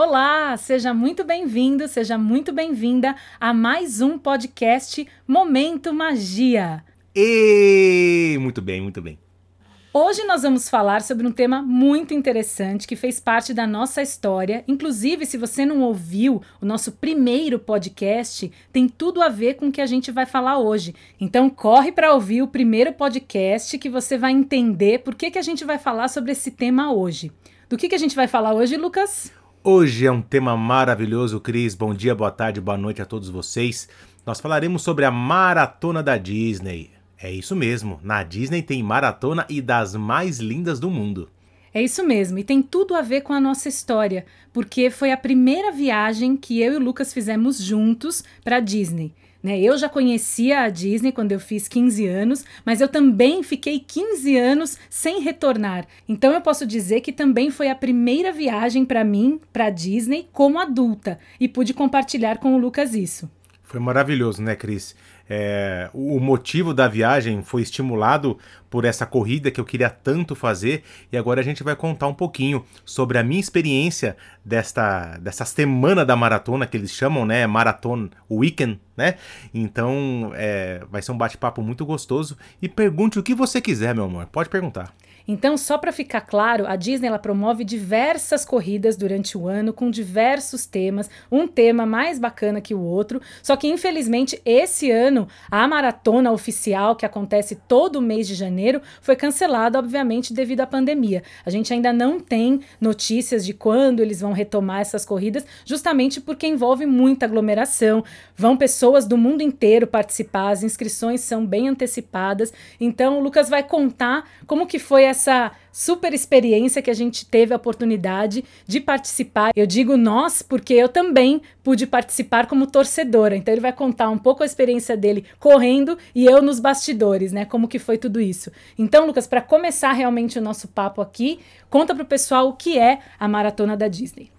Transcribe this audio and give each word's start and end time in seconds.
Olá, 0.00 0.56
seja 0.56 0.94
muito 0.94 1.24
bem-vindo, 1.24 1.88
seja 1.88 2.16
muito 2.16 2.52
bem-vinda 2.52 3.16
a 3.40 3.52
mais 3.52 4.00
um 4.00 4.16
podcast 4.16 5.04
Momento 5.26 5.92
Magia. 5.92 6.84
E 7.12 8.38
muito 8.40 8.62
bem, 8.62 8.80
muito 8.80 9.02
bem. 9.02 9.18
Hoje 9.92 10.22
nós 10.22 10.42
vamos 10.42 10.68
falar 10.68 11.02
sobre 11.02 11.26
um 11.26 11.32
tema 11.32 11.62
muito 11.62 12.14
interessante 12.14 12.86
que 12.86 12.94
fez 12.94 13.18
parte 13.18 13.52
da 13.52 13.66
nossa 13.66 14.00
história. 14.00 14.62
Inclusive, 14.68 15.26
se 15.26 15.36
você 15.36 15.66
não 15.66 15.80
ouviu 15.80 16.42
o 16.60 16.64
nosso 16.64 16.92
primeiro 16.92 17.58
podcast, 17.58 18.52
tem 18.72 18.88
tudo 18.88 19.20
a 19.20 19.28
ver 19.28 19.54
com 19.54 19.66
o 19.66 19.72
que 19.72 19.80
a 19.80 19.86
gente 19.86 20.12
vai 20.12 20.26
falar 20.26 20.60
hoje. 20.60 20.94
Então, 21.20 21.50
corre 21.50 21.90
para 21.90 22.14
ouvir 22.14 22.40
o 22.40 22.46
primeiro 22.46 22.92
podcast 22.92 23.76
que 23.76 23.90
você 23.90 24.16
vai 24.16 24.30
entender 24.30 25.00
por 25.00 25.16
que, 25.16 25.28
que 25.28 25.38
a 25.40 25.42
gente 25.42 25.64
vai 25.64 25.76
falar 25.76 26.06
sobre 26.06 26.30
esse 26.30 26.52
tema 26.52 26.92
hoje. 26.92 27.32
Do 27.68 27.76
que, 27.76 27.88
que 27.88 27.96
a 27.96 27.98
gente 27.98 28.14
vai 28.14 28.28
falar 28.28 28.54
hoje, 28.54 28.76
Lucas? 28.76 29.36
Hoje 29.64 30.06
é 30.06 30.10
um 30.10 30.22
tema 30.22 30.56
maravilhoso, 30.56 31.40
Cris. 31.40 31.74
Bom 31.74 31.92
dia, 31.92 32.14
boa 32.14 32.30
tarde, 32.30 32.60
boa 32.60 32.78
noite 32.78 33.02
a 33.02 33.04
todos 33.04 33.28
vocês. 33.28 33.88
Nós 34.24 34.40
falaremos 34.40 34.82
sobre 34.82 35.04
a 35.04 35.10
maratona 35.10 36.00
da 36.00 36.16
Disney. 36.16 36.90
É 37.20 37.30
isso 37.30 37.56
mesmo, 37.56 37.98
na 38.00 38.22
Disney 38.22 38.62
tem 38.62 38.80
maratona 38.84 39.44
e 39.48 39.60
das 39.60 39.96
mais 39.96 40.38
lindas 40.38 40.78
do 40.78 40.88
mundo. 40.88 41.28
É 41.74 41.82
isso 41.82 42.06
mesmo, 42.06 42.38
e 42.38 42.44
tem 42.44 42.62
tudo 42.62 42.94
a 42.94 43.02
ver 43.02 43.22
com 43.22 43.32
a 43.32 43.40
nossa 43.40 43.68
história, 43.68 44.24
porque 44.52 44.90
foi 44.90 45.10
a 45.10 45.16
primeira 45.16 45.72
viagem 45.72 46.36
que 46.36 46.62
eu 46.62 46.74
e 46.74 46.76
o 46.76 46.80
Lucas 46.80 47.12
fizemos 47.12 47.60
juntos 47.60 48.22
para 48.44 48.60
Disney. 48.60 49.12
Né? 49.48 49.58
Eu 49.58 49.78
já 49.78 49.88
conhecia 49.88 50.60
a 50.60 50.68
Disney 50.68 51.10
quando 51.10 51.32
eu 51.32 51.40
fiz 51.40 51.66
15 51.66 52.06
anos, 52.06 52.44
mas 52.66 52.82
eu 52.82 52.88
também 52.88 53.42
fiquei 53.42 53.80
15 53.80 54.36
anos 54.36 54.78
sem 54.90 55.22
retornar. 55.22 55.86
Então 56.06 56.34
eu 56.34 56.42
posso 56.42 56.66
dizer 56.66 57.00
que 57.00 57.10
também 57.10 57.50
foi 57.50 57.70
a 57.70 57.74
primeira 57.74 58.30
viagem 58.30 58.84
para 58.84 59.02
mim 59.02 59.40
para 59.50 59.70
Disney 59.70 60.28
como 60.34 60.58
adulta 60.58 61.18
e 61.40 61.48
pude 61.48 61.72
compartilhar 61.72 62.36
com 62.36 62.54
o 62.54 62.58
Lucas 62.58 62.94
isso. 62.94 63.30
Foi 63.62 63.80
maravilhoso, 63.80 64.42
né, 64.42 64.54
Cris? 64.54 64.94
É, 65.28 65.90
o 65.92 66.18
motivo 66.18 66.72
da 66.72 66.88
viagem 66.88 67.42
foi 67.42 67.62
estimulado 67.62 68.38
por 68.70 68.84
essa 68.84 69.04
corrida 69.04 69.50
que 69.50 69.60
eu 69.60 69.64
queria 69.64 69.90
tanto 69.90 70.34
fazer 70.34 70.82
e 71.12 71.16
agora 71.16 71.40
a 71.40 71.44
gente 71.44 71.62
vai 71.62 71.76
contar 71.76 72.06
um 72.06 72.14
pouquinho 72.14 72.64
sobre 72.84 73.18
a 73.18 73.22
minha 73.22 73.40
experiência 73.40 74.16
desta, 74.44 75.18
dessa 75.18 75.44
semana 75.44 76.04
da 76.04 76.16
maratona 76.16 76.66
que 76.66 76.76
eles 76.76 76.92
chamam, 76.92 77.26
né, 77.26 77.46
Marathon 77.46 78.08
Weekend, 78.30 78.80
né? 78.96 79.16
Então 79.52 80.32
é, 80.34 80.82
vai 80.90 81.02
ser 81.02 81.12
um 81.12 81.18
bate-papo 81.18 81.62
muito 81.62 81.84
gostoso 81.84 82.36
e 82.60 82.68
pergunte 82.68 83.18
o 83.18 83.22
que 83.22 83.34
você 83.34 83.60
quiser, 83.60 83.94
meu 83.94 84.04
amor. 84.04 84.26
Pode 84.26 84.48
perguntar. 84.48 84.94
Então, 85.30 85.58
só 85.58 85.76
para 85.76 85.92
ficar 85.92 86.22
claro, 86.22 86.66
a 86.66 86.74
Disney 86.74 87.06
ela 87.06 87.18
promove 87.18 87.62
diversas 87.62 88.46
corridas 88.46 88.96
durante 88.96 89.36
o 89.36 89.46
ano 89.46 89.74
com 89.74 89.90
diversos 89.90 90.64
temas, 90.64 91.10
um 91.30 91.46
tema 91.46 91.84
mais 91.84 92.18
bacana 92.18 92.62
que 92.62 92.72
o 92.72 92.80
outro. 92.80 93.20
Só 93.42 93.54
que 93.54 93.68
infelizmente 93.68 94.40
esse 94.42 94.90
ano 94.90 95.28
a 95.50 95.68
maratona 95.68 96.32
oficial 96.32 96.96
que 96.96 97.04
acontece 97.04 97.56
todo 97.68 98.00
mês 98.00 98.26
de 98.26 98.34
janeiro 98.34 98.80
foi 99.02 99.14
cancelada, 99.16 99.78
obviamente, 99.78 100.32
devido 100.32 100.62
à 100.62 100.66
pandemia. 100.66 101.22
A 101.44 101.50
gente 101.50 101.74
ainda 101.74 101.92
não 101.92 102.18
tem 102.18 102.60
notícias 102.80 103.44
de 103.44 103.52
quando 103.52 104.00
eles 104.00 104.22
vão 104.22 104.32
retomar 104.32 104.80
essas 104.80 105.04
corridas, 105.04 105.44
justamente 105.66 106.22
porque 106.22 106.46
envolve 106.46 106.86
muita 106.86 107.26
aglomeração. 107.26 108.02
Vão 108.34 108.56
pessoas 108.56 109.04
do 109.04 109.18
mundo 109.18 109.42
inteiro 109.42 109.86
participar, 109.86 110.52
as 110.52 110.62
inscrições 110.62 111.20
são 111.20 111.44
bem 111.44 111.68
antecipadas. 111.68 112.50
Então, 112.80 113.18
o 113.18 113.22
Lucas 113.22 113.50
vai 113.50 113.62
contar 113.62 114.26
como 114.46 114.66
que 114.66 114.78
foi 114.78 115.02
essa 115.02 115.17
essa 115.18 115.50
super 115.72 116.14
experiência 116.14 116.80
que 116.80 116.90
a 116.90 116.94
gente 116.94 117.26
teve 117.26 117.52
a 117.52 117.56
oportunidade 117.56 118.44
de 118.66 118.80
participar. 118.80 119.50
Eu 119.54 119.66
digo 119.66 119.96
nós 119.96 120.42
porque 120.42 120.74
eu 120.74 120.88
também 120.88 121.42
pude 121.62 121.86
participar 121.86 122.46
como 122.46 122.66
torcedora. 122.66 123.36
Então 123.36 123.52
ele 123.52 123.60
vai 123.60 123.72
contar 123.72 124.08
um 124.08 124.18
pouco 124.18 124.42
a 124.42 124.46
experiência 124.46 124.96
dele 124.96 125.24
correndo 125.38 125.98
e 126.14 126.24
eu 126.24 126.40
nos 126.40 126.60
bastidores, 126.60 127.32
né? 127.32 127.44
Como 127.44 127.68
que 127.68 127.78
foi 127.78 127.98
tudo 127.98 128.20
isso. 128.20 128.50
Então, 128.78 129.06
Lucas, 129.06 129.26
para 129.26 129.40
começar 129.40 129.92
realmente 129.92 130.38
o 130.38 130.42
nosso 130.42 130.68
papo 130.68 131.00
aqui, 131.00 131.40
conta 131.68 131.94
para 131.94 132.04
o 132.04 132.06
pessoal 132.06 132.48
o 132.48 132.52
que 132.54 132.78
é 132.78 133.00
a 133.18 133.26
maratona 133.26 133.76
da 133.76 133.88
Disney. 133.88 134.30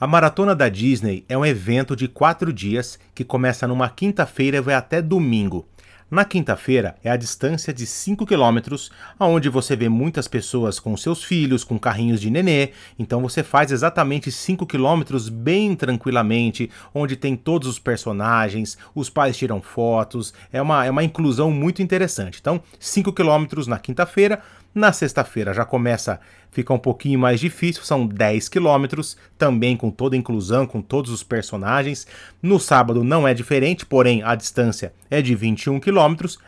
A 0.00 0.06
Maratona 0.06 0.56
da 0.56 0.70
Disney 0.70 1.26
é 1.28 1.36
um 1.36 1.44
evento 1.44 1.94
de 1.94 2.08
quatro 2.08 2.54
dias 2.54 2.98
que 3.14 3.22
começa 3.22 3.68
numa 3.68 3.90
quinta-feira 3.90 4.56
e 4.56 4.60
vai 4.62 4.74
até 4.74 5.02
domingo. 5.02 5.68
Na 6.10 6.24
quinta-feira 6.24 6.96
é 7.04 7.10
a 7.10 7.16
distância 7.16 7.72
de 7.72 7.86
5 7.86 8.26
km, 8.26 8.74
onde 9.20 9.48
você 9.48 9.76
vê 9.76 9.88
muitas 9.88 10.26
pessoas 10.26 10.80
com 10.80 10.96
seus 10.96 11.22
filhos, 11.22 11.62
com 11.62 11.78
carrinhos 11.78 12.20
de 12.20 12.28
nenê, 12.28 12.70
então 12.98 13.22
você 13.22 13.44
faz 13.44 13.70
exatamente 13.70 14.32
5 14.32 14.66
km 14.66 15.04
bem 15.30 15.76
tranquilamente, 15.76 16.68
onde 16.92 17.14
tem 17.14 17.36
todos 17.36 17.68
os 17.68 17.78
personagens, 17.78 18.76
os 18.92 19.08
pais 19.08 19.36
tiram 19.36 19.62
fotos, 19.62 20.34
é 20.52 20.60
uma, 20.60 20.84
é 20.84 20.90
uma 20.90 21.04
inclusão 21.04 21.52
muito 21.52 21.80
interessante. 21.80 22.38
Então, 22.40 22.60
5 22.80 23.12
km 23.12 23.46
na 23.68 23.78
quinta-feira, 23.78 24.42
na 24.72 24.92
sexta-feira 24.92 25.52
já 25.52 25.64
começa, 25.64 26.20
fica 26.52 26.72
um 26.72 26.78
pouquinho 26.78 27.18
mais 27.18 27.40
difícil, 27.40 27.82
são 27.82 28.06
10 28.06 28.48
quilômetros, 28.48 29.16
também 29.36 29.76
com 29.76 29.90
toda 29.90 30.14
a 30.14 30.18
inclusão, 30.18 30.64
com 30.64 30.80
todos 30.80 31.10
os 31.10 31.24
personagens. 31.24 32.06
No 32.40 32.60
sábado 32.60 33.02
não 33.02 33.26
é 33.26 33.34
diferente, 33.34 33.84
porém 33.84 34.22
a 34.22 34.36
distância 34.36 34.92
é 35.10 35.20
de 35.20 35.34
21 35.34 35.80
quilômetros, 35.80 35.99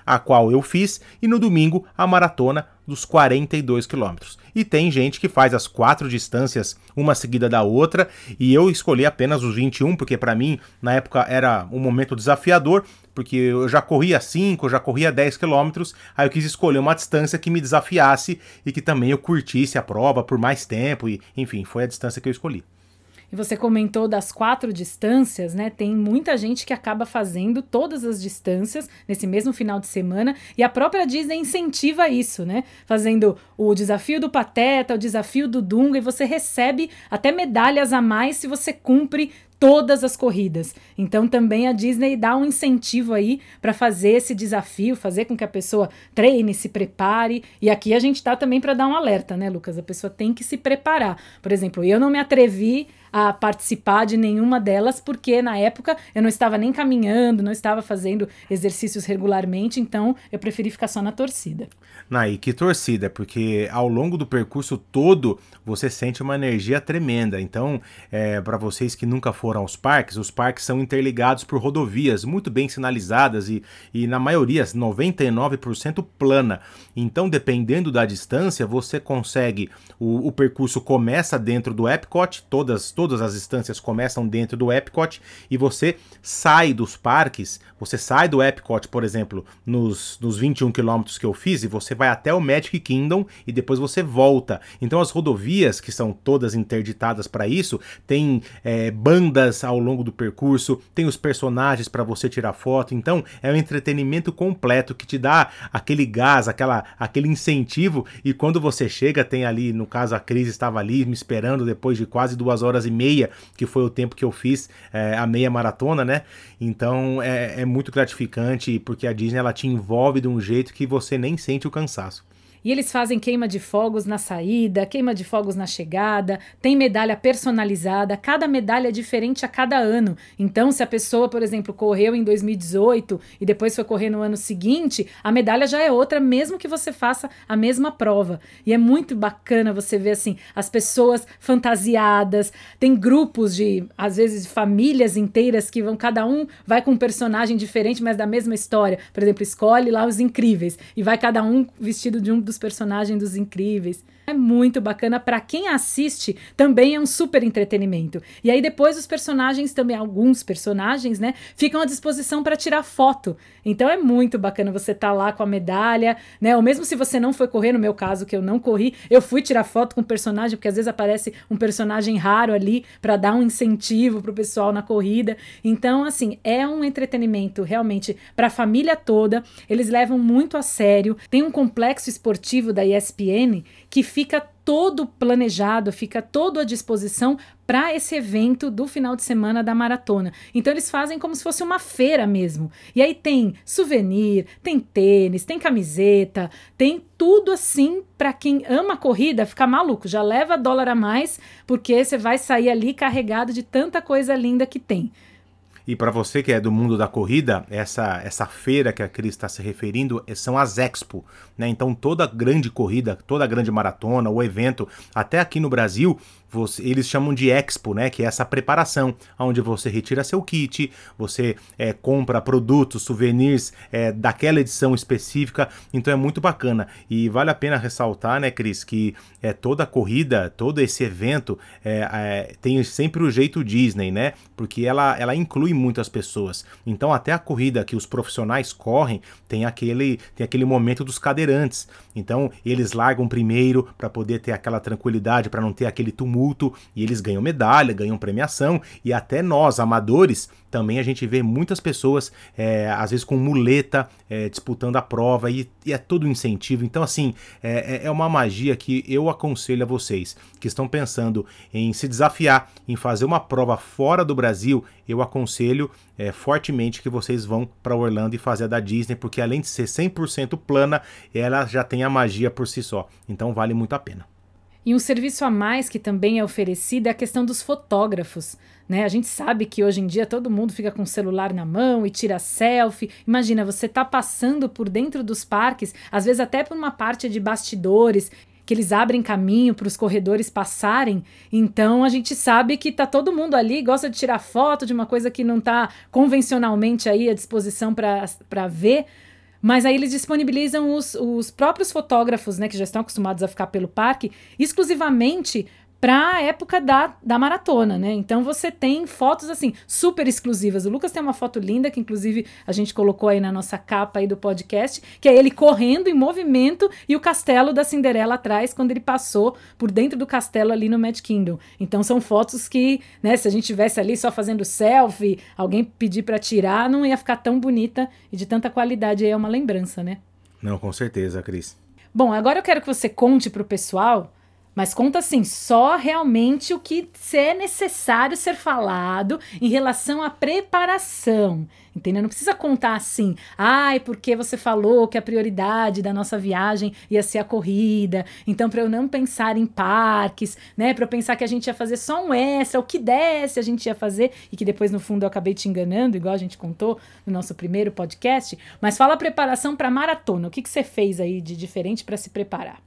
a 0.04 0.18
qual 0.18 0.50
eu 0.50 0.62
fiz, 0.62 1.00
e 1.20 1.28
no 1.28 1.38
domingo 1.38 1.86
a 1.96 2.06
maratona 2.06 2.66
dos 2.86 3.04
42 3.04 3.86
quilômetros. 3.86 4.38
E 4.54 4.64
tem 4.64 4.90
gente 4.90 5.20
que 5.20 5.28
faz 5.28 5.54
as 5.54 5.66
quatro 5.66 6.08
distâncias, 6.08 6.76
uma 6.94 7.14
seguida 7.14 7.48
da 7.48 7.62
outra, 7.62 8.08
e 8.38 8.52
eu 8.52 8.68
escolhi 8.70 9.06
apenas 9.06 9.42
os 9.42 9.54
21, 9.54 9.96
porque 9.96 10.16
para 10.16 10.34
mim, 10.34 10.58
na 10.80 10.94
época, 10.94 11.24
era 11.28 11.66
um 11.70 11.78
momento 11.78 12.16
desafiador, 12.16 12.84
porque 13.14 13.36
eu 13.36 13.68
já 13.68 13.80
corria 13.80 14.20
5, 14.20 14.68
já 14.68 14.80
corria 14.80 15.12
10 15.12 15.36
quilômetros, 15.36 15.94
aí 16.16 16.26
eu 16.26 16.30
quis 16.30 16.44
escolher 16.44 16.78
uma 16.78 16.94
distância 16.94 17.38
que 17.38 17.50
me 17.50 17.60
desafiasse 17.60 18.40
e 18.64 18.72
que 18.72 18.82
também 18.82 19.10
eu 19.10 19.19
curtisse 19.19 19.78
a 19.78 19.82
prova 19.82 20.22
por 20.22 20.38
mais 20.38 20.66
tempo, 20.66 21.08
e 21.08 21.20
enfim, 21.36 21.64
foi 21.64 21.84
a 21.84 21.88
distância 21.88 22.20
que 22.20 22.28
eu 22.28 22.32
escolhi. 22.32 22.64
E 23.32 23.37
você 23.37 23.56
comentou 23.56 24.06
das 24.06 24.31
quatro 24.31 24.70
distâncias, 24.72 25.54
né? 25.54 25.70
Tem 25.70 25.97
muita 25.97 26.37
gente 26.37 26.66
que 26.66 26.72
acaba 26.75 27.06
fazendo 27.06 27.62
todas 27.62 28.04
as 28.04 28.20
distâncias 28.20 28.91
nesse 29.09 29.26
mesmo 29.26 29.54
final 29.54 29.81
de 29.81 29.87
semana 29.87 30.37
e 30.56 30.62
a 30.62 30.69
própria 30.69 31.06
Disney 31.06 31.37
incentiva 31.38 32.10
isso, 32.10 32.44
né? 32.44 32.62
Fazendo 32.84 33.38
o 33.56 33.75
desafio 33.75 34.20
do 34.20 34.28
Pateta, 34.28 34.94
o 34.94 34.98
desafio 34.98 35.48
do 35.48 35.62
Dunga 35.62 35.97
e 35.97 36.03
você 36.03 36.26
recebe 36.26 36.91
até 37.10 37.32
medalhas 37.32 37.93
a 37.93 38.03
mais 38.03 38.37
se 38.37 38.47
você 38.47 38.70
cumpre 38.70 39.32
todas 39.62 40.02
as 40.02 40.16
corridas. 40.16 40.74
Então 40.98 41.28
também 41.28 41.68
a 41.68 41.72
Disney 41.72 42.16
dá 42.16 42.36
um 42.36 42.44
incentivo 42.44 43.14
aí 43.14 43.40
para 43.60 43.72
fazer 43.72 44.08
esse 44.08 44.34
desafio, 44.34 44.96
fazer 44.96 45.24
com 45.26 45.36
que 45.36 45.44
a 45.44 45.48
pessoa 45.48 45.88
treine, 46.12 46.52
se 46.52 46.68
prepare. 46.68 47.44
E 47.60 47.70
aqui 47.70 47.94
a 47.94 48.00
gente 48.00 48.16
está 48.16 48.34
também 48.34 48.60
para 48.60 48.74
dar 48.74 48.88
um 48.88 48.96
alerta, 48.96 49.36
né, 49.36 49.48
Lucas? 49.48 49.78
A 49.78 49.82
pessoa 49.82 50.10
tem 50.10 50.34
que 50.34 50.42
se 50.42 50.56
preparar. 50.56 51.16
Por 51.40 51.52
exemplo, 51.52 51.84
eu 51.84 52.00
não 52.00 52.10
me 52.10 52.18
atrevi 52.18 52.88
a 53.12 53.32
participar 53.32 54.06
de 54.06 54.16
nenhuma 54.16 54.58
delas, 54.58 54.98
porque 54.98 55.42
na 55.42 55.58
época 55.58 55.96
eu 56.14 56.22
não 56.22 56.28
estava 56.28 56.56
nem 56.56 56.72
caminhando, 56.72 57.42
não 57.42 57.52
estava 57.52 57.82
fazendo 57.82 58.26
exercícios 58.50 59.04
regularmente, 59.04 59.78
então 59.78 60.16
eu 60.32 60.38
preferi 60.38 60.70
ficar 60.70 60.88
só 60.88 61.02
na 61.02 61.12
torcida. 61.12 61.68
Na 62.08 62.26
e 62.26 62.38
que 62.38 62.52
torcida, 62.52 63.10
porque 63.10 63.68
ao 63.70 63.86
longo 63.86 64.16
do 64.16 64.26
percurso 64.26 64.78
todo 64.78 65.38
você 65.64 65.90
sente 65.90 66.22
uma 66.22 66.34
energia 66.34 66.80
tremenda. 66.80 67.40
Então, 67.40 67.80
é, 68.10 68.40
para 68.40 68.56
vocês 68.56 68.94
que 68.94 69.04
nunca 69.04 69.32
foram 69.32 69.51
aos 69.56 69.76
parques, 69.76 70.16
os 70.16 70.30
parques 70.30 70.64
são 70.64 70.80
interligados 70.80 71.44
por 71.44 71.60
rodovias 71.60 72.25
muito 72.25 72.50
bem 72.50 72.69
sinalizadas 72.69 73.49
e, 73.49 73.62
e 73.93 74.06
na 74.06 74.19
maioria, 74.19 74.64
99% 74.64 76.04
plana. 76.19 76.60
Então, 76.94 77.28
dependendo 77.28 77.90
da 77.90 78.04
distância, 78.04 78.66
você 78.66 79.00
consegue. 79.00 79.70
O, 79.99 80.28
o 80.28 80.32
percurso 80.32 80.81
começa 80.81 81.38
dentro 81.38 81.72
do 81.72 81.88
Epcot, 81.88 82.44
todas, 82.49 82.93
todas 82.93 83.20
as 83.20 83.34
instâncias 83.34 83.81
começam 83.81 84.26
dentro 84.26 84.56
do 84.56 84.72
Epcot 84.72 85.20
e 85.50 85.56
você 85.56 85.96
sai 86.20 86.72
dos 86.72 86.96
parques, 86.96 87.60
você 87.78 87.99
sai 87.99 88.28
do 88.28 88.43
Epcot, 88.43 88.88
por 88.88 89.04
exemplo, 89.04 89.44
nos, 89.64 90.19
nos 90.20 90.38
21 90.38 90.70
quilômetros 90.70 91.19
que 91.19 91.26
eu 91.26 91.34
fiz, 91.34 91.62
e 91.62 91.66
você 91.66 91.94
vai 91.94 92.08
até 92.08 92.32
o 92.32 92.40
Magic 92.40 92.78
Kingdom 92.81 93.26
e 93.46 93.52
depois 93.52 93.78
você 93.78 94.02
volta. 94.02 94.60
Então 94.81 95.00
as 95.00 95.10
rodovias, 95.10 95.81
que 95.81 95.90
são 95.90 96.12
todas 96.12 96.54
interditadas 96.54 97.26
para 97.26 97.46
isso, 97.46 97.81
tem 98.06 98.43
é, 98.64 98.90
bandas 98.90 99.41
ao 99.62 99.78
longo 99.78 100.04
do 100.04 100.12
percurso, 100.12 100.80
tem 100.94 101.06
os 101.06 101.16
personagens 101.16 101.88
para 101.88 102.02
você 102.02 102.28
tirar 102.28 102.52
foto. 102.52 102.94
Então 102.94 103.24
é 103.42 103.50
um 103.50 103.56
entretenimento 103.56 104.32
completo 104.32 104.94
que 104.94 105.06
te 105.06 105.18
dá 105.18 105.50
aquele 105.72 106.06
gás, 106.06 106.48
aquela, 106.48 106.84
aquele 106.98 107.28
incentivo. 107.28 108.06
E 108.24 108.32
quando 108.32 108.60
você 108.60 108.88
chega, 108.88 109.24
tem 109.24 109.44
ali, 109.44 109.72
no 109.72 109.86
caso 109.86 110.14
a 110.14 110.20
Cris 110.20 110.48
estava 110.48 110.78
ali 110.78 111.04
me 111.04 111.14
esperando 111.14 111.64
depois 111.64 111.98
de 111.98 112.06
quase 112.06 112.36
duas 112.36 112.62
horas 112.62 112.86
e 112.86 112.90
meia, 112.90 113.30
que 113.56 113.66
foi 113.66 113.82
o 113.82 113.90
tempo 113.90 114.16
que 114.16 114.24
eu 114.24 114.32
fiz 114.32 114.68
é, 114.92 115.16
a 115.16 115.26
meia 115.26 115.50
maratona, 115.50 116.04
né? 116.04 116.22
Então 116.60 117.22
é, 117.22 117.62
é 117.62 117.64
muito 117.64 117.90
gratificante 117.90 118.78
porque 118.78 119.06
a 119.06 119.12
Disney 119.12 119.38
ela 119.38 119.52
te 119.52 119.66
envolve 119.66 120.20
de 120.20 120.28
um 120.28 120.40
jeito 120.40 120.72
que 120.72 120.86
você 120.86 121.18
nem 121.18 121.36
sente 121.36 121.66
o 121.66 121.70
cansaço. 121.70 122.24
E 122.64 122.70
eles 122.70 122.93
fazem 122.93 123.19
queima 123.19 123.49
de 123.49 123.59
fogos 123.59 124.05
na 124.06 124.19
saída, 124.19 124.87
queima 124.87 125.14
de 125.14 125.25
fogos 125.25 125.56
na 125.56 125.67
chegada, 125.67 126.38
tem 126.61 126.76
medalha 126.76 127.17
personalizada, 127.17 128.17
cada 128.17 128.47
medalha 128.47 128.88
é 128.88 128.93
diferente 128.93 129.44
a 129.44 129.49
cada 129.49 129.76
ano. 129.79 130.17
Então, 130.38 130.70
se 130.70 130.82
a 130.82 130.87
pessoa, 130.87 131.29
por 131.29 131.43
exemplo, 131.43 131.75
correu 131.75 132.14
em 132.14 132.23
2018 132.23 133.20
e 133.41 133.47
depois 133.47 133.75
foi 133.75 133.85
correr 133.85 134.11
no 134.11 134.23
ano 134.23 134.37
seguinte, 134.37 135.06
a 135.25 135.32
medalha 135.32 135.67
já 135.67 135.82
é 135.82 135.91
outra, 135.91 136.20
mesmo 136.20 136.59
que 136.59 136.69
você 136.69 136.93
faça 136.93 137.29
a 137.49 137.56
mesma 137.56 137.91
prova. 137.91 138.41
E 138.64 138.73
é 138.73 138.79
muito 138.79 139.17
bacana 139.17 139.73
você 139.73 139.99
ver 139.99 140.11
assim, 140.11 140.37
as 140.55 140.70
pessoas 140.70 141.26
fantasiadas, 141.41 142.53
tem 142.79 142.94
grupos 142.94 143.56
de, 143.56 143.85
às 143.99 144.17
vezes, 144.17 144.47
famílias 144.47 145.17
inteiras 145.17 145.69
que 145.69 145.82
vão, 145.82 145.97
cada 145.97 146.25
um 146.26 146.47
vai 146.67 146.81
com 146.81 146.93
um 146.93 146.97
personagem 146.97 147.56
diferente, 147.56 148.03
mas 148.03 148.17
da 148.17 148.26
mesma 148.26 148.55
história. 148.55 148.99
Por 149.12 149.23
exemplo, 149.23 149.43
escolhe 149.43 149.91
lá 149.91 150.06
os 150.06 150.20
incríveis 150.20 150.79
e 150.97 151.03
vai 151.03 151.19
cada 151.19 151.43
um 151.43 151.67
vestido 151.81 152.20
de 152.20 152.31
um 152.31 152.41
dos 152.41 152.51
personagens 152.58 153.19
dos 153.19 153.37
incríveis. 153.37 154.04
É 154.26 154.32
muito 154.32 154.80
bacana 154.80 155.19
para 155.19 155.40
quem 155.40 155.69
assiste, 155.69 156.36
também 156.56 156.94
é 156.94 157.00
um 157.00 157.06
super 157.06 157.42
entretenimento. 157.42 158.22
E 158.44 158.50
aí 158.50 158.62
depois 158.62 158.96
os 158.96 159.06
personagens 159.06 159.72
também 159.72 159.96
alguns 159.96 160.42
personagens, 160.42 161.19
né, 161.19 161.34
ficam 161.56 161.80
à 161.80 161.84
disposição 161.84 162.42
para 162.42 162.56
tirar 162.56 162.84
foto. 162.84 163.36
Então 163.64 163.88
é 163.88 163.96
muito 163.96 164.38
bacana 164.38 164.70
você 164.70 164.92
estar 164.92 165.08
tá 165.08 165.12
lá 165.12 165.32
com 165.32 165.42
a 165.42 165.46
medalha, 165.46 166.16
né? 166.40 166.56
Ou 166.56 166.62
mesmo 166.62 166.84
se 166.84 166.94
você 166.94 167.19
não 167.19 167.32
foi 167.32 167.48
correr, 167.48 167.72
no 167.72 167.78
meu 167.78 167.94
caso 167.94 168.26
que 168.26 168.36
eu 168.36 168.42
não 168.42 168.58
corri, 168.58 168.94
eu 169.10 169.20
fui 169.20 169.42
tirar 169.42 169.64
foto 169.64 169.94
com 169.94 170.00
o 170.00 170.04
personagem, 170.04 170.56
porque 170.56 170.68
às 170.68 170.76
vezes 170.76 170.88
aparece 170.88 171.32
um 171.50 171.56
personagem 171.56 172.16
raro 172.16 172.52
ali 172.52 172.84
para 173.00 173.16
dar 173.16 173.34
um 173.34 173.42
incentivo 173.42 174.22
pro 174.22 174.32
pessoal 174.32 174.72
na 174.72 174.82
corrida. 174.82 175.36
Então, 175.64 176.04
assim, 176.04 176.38
é 176.44 176.66
um 176.66 176.84
entretenimento 176.84 177.62
realmente 177.62 178.16
para 178.34 178.48
a 178.48 178.50
família 178.50 178.96
toda. 178.96 179.42
Eles 179.68 179.88
levam 179.88 180.18
muito 180.18 180.56
a 180.56 180.62
sério. 180.62 181.16
Tem 181.30 181.42
um 181.42 181.50
complexo 181.50 182.08
esportivo 182.08 182.72
da 182.72 182.84
ESPN 182.84 183.62
que 183.88 184.02
fica 184.12 184.43
todo 184.62 185.06
planejado, 185.06 185.91
fica 185.91 186.20
todo 186.20 186.61
à 186.61 186.64
disposição 186.64 187.38
para 187.67 187.94
esse 187.94 188.14
evento 188.14 188.70
do 188.70 188.87
final 188.87 189.17
de 189.17 189.23
semana 189.23 189.64
da 189.64 189.75
maratona. 189.75 190.35
Então 190.55 190.70
eles 190.70 190.91
fazem 190.91 191.19
como 191.19 191.35
se 191.35 191.43
fosse 191.43 191.62
uma 191.62 191.79
feira 191.79 192.26
mesmo. 192.26 192.70
E 192.94 193.00
aí 193.00 193.14
tem 193.14 193.55
souvenir, 193.64 194.47
tem 194.62 194.79
tênis, 194.79 195.47
tem 195.47 195.59
camiseta, 195.59 196.50
tem 196.76 197.03
tudo 197.17 197.53
assim 197.53 198.03
para 198.19 198.35
quem 198.35 198.64
ama 198.69 198.99
corrida 198.99 199.47
ficar 199.47 199.67
maluco. 199.67 200.06
Já 200.06 200.23
leva 200.23 200.59
dólar 200.59 200.88
a 200.88 200.94
mais 200.94 201.41
porque 201.67 202.05
você 202.05 202.19
vai 202.19 202.37
sair 202.37 202.69
ali 202.69 202.93
carregado 202.93 203.50
de 203.50 203.62
tanta 203.62 204.03
coisa 204.03 204.35
linda 204.37 204.67
que 204.67 204.79
tem. 204.79 205.11
E 205.87 205.97
para 205.97 206.12
você 206.12 206.43
que 206.43 206.53
é 206.53 206.61
do 206.61 206.70
mundo 206.70 206.97
da 206.97 207.09
corrida, 207.09 207.67
essa, 207.69 208.20
essa 208.25 208.47
feira 208.47 208.93
que 208.93 209.03
a 209.03 209.09
Cris 209.09 209.31
está 209.31 209.49
se 209.49 209.61
referindo 209.61 210.23
eh, 210.26 210.35
são 210.35 210.56
as 210.56 210.79
Expo. 210.79 211.25
Né? 211.62 211.69
Então 211.69 211.94
toda 211.94 212.26
grande 212.26 212.69
corrida, 212.69 213.17
toda 213.25 213.47
grande 213.47 213.70
maratona, 213.70 214.29
o 214.29 214.43
evento, 214.43 214.88
até 215.14 215.38
aqui 215.38 215.61
no 215.61 215.70
Brasil, 215.70 216.19
você, 216.53 216.82
eles 216.82 217.09
chamam 217.09 217.32
de 217.32 217.50
expo, 217.50 217.94
né? 217.94 218.11
Que 218.11 218.23
é 218.23 218.26
essa 218.26 218.44
preparação, 218.44 219.14
onde 219.38 219.61
você 219.61 219.88
retira 219.88 220.23
seu 220.23 220.43
kit, 220.43 220.93
você 221.17 221.56
é, 221.79 221.93
compra 221.93 222.41
produtos, 222.41 223.03
souvenirs 223.03 223.73
é, 223.91 224.12
daquela 224.12 224.61
edição 224.61 224.94
específica. 224.94 225.69
Então 225.94 226.12
é 226.12 226.17
muito 226.17 226.41
bacana 226.41 226.88
e 227.09 227.29
vale 227.29 227.50
a 227.50 227.55
pena 227.55 227.76
ressaltar, 227.76 228.41
né, 228.41 228.50
Cris, 228.50 228.85
que 228.85 229.14
é 229.41 229.53
toda 229.53 229.87
corrida, 229.87 230.53
todo 230.55 230.81
esse 230.81 231.05
evento 231.05 231.59
é, 231.85 232.09
é, 232.12 232.55
tem 232.61 232.82
sempre 232.85 233.23
o 233.23 233.31
jeito 233.31 233.64
Disney, 233.64 234.11
né? 234.11 234.35
Porque 234.55 234.85
ela, 234.85 235.17
ela 235.19 235.35
inclui 235.35 235.73
muitas 235.73 236.09
pessoas. 236.09 236.67
Então 236.85 237.12
até 237.12 237.32
a 237.32 237.38
corrida 237.38 237.85
que 237.85 237.97
os 237.97 238.05
profissionais 238.05 238.73
correm 238.73 239.23
tem 239.49 239.64
aquele 239.64 240.19
tem 240.35 240.44
aquele 240.44 240.64
momento 240.64 241.03
dos 241.03 241.19
cadeirantes. 241.19 241.51
Então 242.14 242.50
eles 242.64 242.93
largam 242.93 243.26
primeiro 243.26 243.88
para 243.96 244.10
poder 244.10 244.40
ter 244.40 244.52
aquela 244.52 244.81
tranquilidade, 244.81 245.49
para 245.49 245.60
não 245.60 245.72
ter 245.72 245.87
aquele 245.87 246.12
tumulto 246.12 246.32
multo 246.43 246.75
e 246.94 247.02
eles 247.02 247.20
ganham 247.20 247.43
medalha, 247.43 247.94
ganham 247.94 248.19
premiação 248.19 248.81
e 249.04 249.12
até 249.12 249.43
nós, 249.43 249.78
amadores, 249.78 250.49
também 250.72 250.98
a 250.98 251.02
gente 251.02 251.26
vê 251.26 251.42
muitas 251.42 251.78
pessoas, 251.78 252.32
é, 252.56 252.90
às 252.90 253.10
vezes 253.10 253.24
com 253.24 253.36
muleta, 253.36 254.08
é, 254.28 254.48
disputando 254.48 254.96
a 254.96 255.02
prova 255.02 255.50
e, 255.50 255.69
e, 255.84 255.92
é 255.92 255.98
todo 255.98 256.26
um 256.26 256.30
incentivo. 256.30 256.82
Então, 256.82 257.02
assim, 257.02 257.34
é, 257.62 257.96
é, 257.96 258.06
é 258.06 258.10
uma 258.10 258.26
magia 258.26 258.74
que 258.74 259.04
eu 259.06 259.28
aconselho 259.28 259.82
a 259.82 259.86
vocês 259.86 260.34
que 260.58 260.66
estão 260.66 260.88
pensando 260.88 261.44
em 261.74 261.92
se 261.92 262.08
desafiar, 262.08 262.72
em 262.88 262.96
fazer 262.96 263.26
uma 263.26 263.38
prova 263.38 263.76
fora 263.76 264.24
do 264.24 264.34
Brasil. 264.34 264.82
Eu 265.06 265.20
aconselho 265.20 265.90
é, 266.16 266.32
fortemente 266.32 267.02
que 267.02 267.10
vocês 267.10 267.44
vão 267.44 267.68
para 267.82 267.94
Orlando 267.94 268.34
e 268.34 268.38
fazer 268.38 268.64
a 268.64 268.68
da 268.68 268.80
Disney, 268.80 269.14
porque 269.14 269.42
além 269.42 269.60
de 269.60 269.68
ser 269.68 269.84
100% 269.84 270.58
plana, 270.58 271.02
ela 271.34 271.66
já 271.66 271.84
tem 271.84 272.02
a 272.02 272.08
magia 272.08 272.50
por 272.50 272.66
si 272.66 272.82
só. 272.82 273.06
Então, 273.28 273.52
vale 273.52 273.75
muito 273.75 273.92
a 273.92 273.98
pena. 273.98 274.31
E 274.84 274.94
um 274.94 274.99
serviço 274.99 275.44
a 275.44 275.50
mais 275.50 275.88
que 275.88 275.99
também 275.99 276.40
é 276.40 276.44
oferecido 276.44 277.06
é 277.06 277.11
a 277.11 277.14
questão 277.14 277.44
dos 277.44 277.62
fotógrafos. 277.62 278.56
Né? 278.88 279.05
A 279.05 279.08
gente 279.08 279.29
sabe 279.29 279.64
que 279.64 279.84
hoje 279.84 280.00
em 280.00 280.06
dia 280.06 280.26
todo 280.26 280.50
mundo 280.50 280.73
fica 280.73 280.90
com 280.90 281.02
o 281.02 281.06
celular 281.06 281.52
na 281.52 281.64
mão 281.64 282.05
e 282.05 282.11
tira 282.11 282.38
selfie. 282.38 283.11
Imagina, 283.26 283.64
você 283.64 283.88
tá 283.88 284.05
passando 284.05 284.69
por 284.69 284.88
dentro 284.88 285.23
dos 285.23 285.44
parques, 285.44 285.94
às 286.11 286.25
vezes 286.25 286.40
até 286.40 286.64
por 286.64 286.76
uma 286.76 286.90
parte 286.90 287.29
de 287.29 287.38
bastidores, 287.38 288.31
que 288.67 288.75
eles 288.75 288.93
abrem 288.93 289.23
caminho 289.23 289.75
para 289.75 289.87
os 289.87 289.96
corredores 289.96 290.50
passarem. 290.50 291.23
Então 291.52 292.02
a 292.02 292.08
gente 292.08 292.35
sabe 292.35 292.76
que 292.76 292.90
tá 292.90 293.06
todo 293.06 293.32
mundo 293.32 293.55
ali, 293.55 293.82
gosta 293.82 294.11
de 294.11 294.19
tirar 294.19 294.40
foto 294.40 294.85
de 294.85 294.93
uma 294.93 295.06
coisa 295.06 295.31
que 295.31 295.44
não 295.44 295.58
está 295.58 295.90
convencionalmente 296.11 297.08
aí 297.08 297.28
à 297.28 297.35
disposição 297.35 297.94
para 297.94 298.67
ver. 298.69 299.06
Mas 299.62 299.87
aí 299.87 299.94
eles 299.94 300.11
disponibilizam 300.11 300.93
os, 300.93 301.14
os 301.14 301.50
próprios 301.53 301.93
fotógrafos, 301.93 302.59
né, 302.59 302.69
que 302.69 302.76
já 302.76 302.82
estão 302.82 303.00
acostumados 303.00 303.44
a 303.44 303.49
ficar 303.49 303.69
pelo 303.69 303.87
parque, 303.87 304.32
exclusivamente 304.59 305.69
para 306.02 306.34
a 306.34 306.43
época 306.43 306.81
da, 306.81 307.14
da 307.22 307.38
maratona, 307.38 307.96
né? 307.96 308.10
Então 308.10 308.43
você 308.43 308.72
tem 308.72 309.06
fotos 309.06 309.49
assim 309.49 309.72
super 309.87 310.26
exclusivas. 310.26 310.84
O 310.84 310.90
Lucas 310.90 311.12
tem 311.12 311.22
uma 311.22 311.32
foto 311.32 311.60
linda 311.60 311.93
que 311.93 312.00
inclusive 312.00 312.44
a 312.66 312.72
gente 312.72 312.93
colocou 312.93 313.28
aí 313.28 313.38
na 313.38 313.52
nossa 313.52 313.78
capa 313.78 314.19
aí 314.19 314.26
do 314.26 314.37
podcast, 314.37 315.00
que 315.20 315.28
é 315.28 315.37
ele 315.37 315.49
correndo 315.49 316.08
em 316.08 316.12
movimento 316.12 316.90
e 317.08 317.14
o 317.14 317.20
castelo 317.20 317.72
da 317.72 317.84
Cinderela 317.84 318.34
atrás 318.34 318.75
quando 318.75 318.90
ele 318.90 318.99
passou 318.99 319.56
por 319.78 319.93
dentro 319.93 320.19
do 320.19 320.26
castelo 320.26 320.72
ali 320.72 320.88
no 320.88 320.99
Mad 320.99 321.20
Kingdom. 321.20 321.56
Então 321.78 322.02
são 322.02 322.20
fotos 322.20 322.66
que, 322.66 323.00
né, 323.22 323.37
se 323.37 323.46
a 323.46 323.50
gente 323.52 323.64
tivesse 323.64 324.00
ali 324.00 324.16
só 324.16 324.32
fazendo 324.32 324.64
selfie, 324.64 325.38
alguém 325.56 325.84
pedir 325.84 326.25
para 326.25 326.37
tirar, 326.37 326.90
não 326.90 327.06
ia 327.06 327.16
ficar 327.16 327.37
tão 327.37 327.60
bonita 327.60 328.09
e 328.32 328.37
de 328.37 328.44
tanta 328.44 328.68
qualidade 328.68 329.25
aí 329.25 329.30
é 329.30 329.37
uma 329.37 329.49
lembrança, 329.49 330.02
né? 330.02 330.18
Não, 330.61 330.80
com 330.80 330.92
certeza, 330.92 331.40
Cris. 331.44 331.78
Bom, 332.12 332.32
agora 332.32 332.59
eu 332.59 332.62
quero 332.64 332.80
que 332.80 332.88
você 332.88 333.09
conte 333.09 333.49
para 333.49 333.62
o 333.62 333.64
pessoal 333.64 334.32
mas 334.75 334.95
conta 334.95 335.19
assim, 335.19 335.45
só 335.45 335.97
realmente 335.97 336.73
o 336.73 336.79
que 336.79 337.09
é 337.35 337.55
necessário 337.55 338.37
ser 338.37 338.55
falado 338.55 339.38
em 339.61 339.69
relação 339.69 340.23
à 340.23 340.31
preparação. 340.31 341.67
Entendeu? 341.95 342.23
Não 342.23 342.29
precisa 342.29 342.55
contar 342.55 342.95
assim, 342.95 343.37
ai, 343.57 344.00
porque 344.00 344.35
você 344.35 344.57
falou 344.57 345.07
que 345.07 345.19
a 345.19 345.23
prioridade 345.23 346.00
da 346.00 346.12
nossa 346.12 346.38
viagem 346.38 346.95
ia 347.11 347.23
ser 347.23 347.38
a 347.38 347.45
corrida. 347.45 348.25
Então, 348.47 348.71
para 348.71 348.81
eu 348.81 348.88
não 348.88 349.07
pensar 349.07 349.59
em 349.59 349.67
parques, 349.67 350.57
né? 350.75 350.95
Para 350.95 351.05
eu 351.05 351.09
pensar 351.09 351.37
que 351.37 351.45
a 351.45 351.47
gente 351.47 351.67
ia 351.67 351.75
fazer 351.75 351.99
só 351.99 352.25
um 352.25 352.33
extra, 352.33 352.81
o 352.81 352.83
que 352.83 352.99
desse 352.99 353.61
a 353.61 353.62
gente 353.62 353.85
ia 353.85 353.95
fazer, 353.95 354.33
e 354.50 354.57
que 354.57 354.64
depois, 354.64 354.91
no 354.91 354.99
fundo, 354.99 355.25
eu 355.25 355.29
acabei 355.29 355.52
te 355.52 355.69
enganando, 355.69 356.17
igual 356.17 356.35
a 356.35 356.38
gente 356.38 356.57
contou 356.57 356.99
no 357.26 357.33
nosso 357.33 357.55
primeiro 357.55 357.93
podcast. 357.93 358.59
Mas 358.81 358.97
fala 358.97 359.14
preparação 359.14 359.76
para 359.76 359.91
maratona. 359.91 360.49
O 360.49 360.50
que, 360.50 360.62
que 360.62 360.71
você 360.71 360.83
fez 360.83 361.21
aí 361.21 361.43
de 361.43 361.55
diferente 361.55 362.05
para 362.05 362.17
se 362.17 362.31
preparar? 362.31 362.81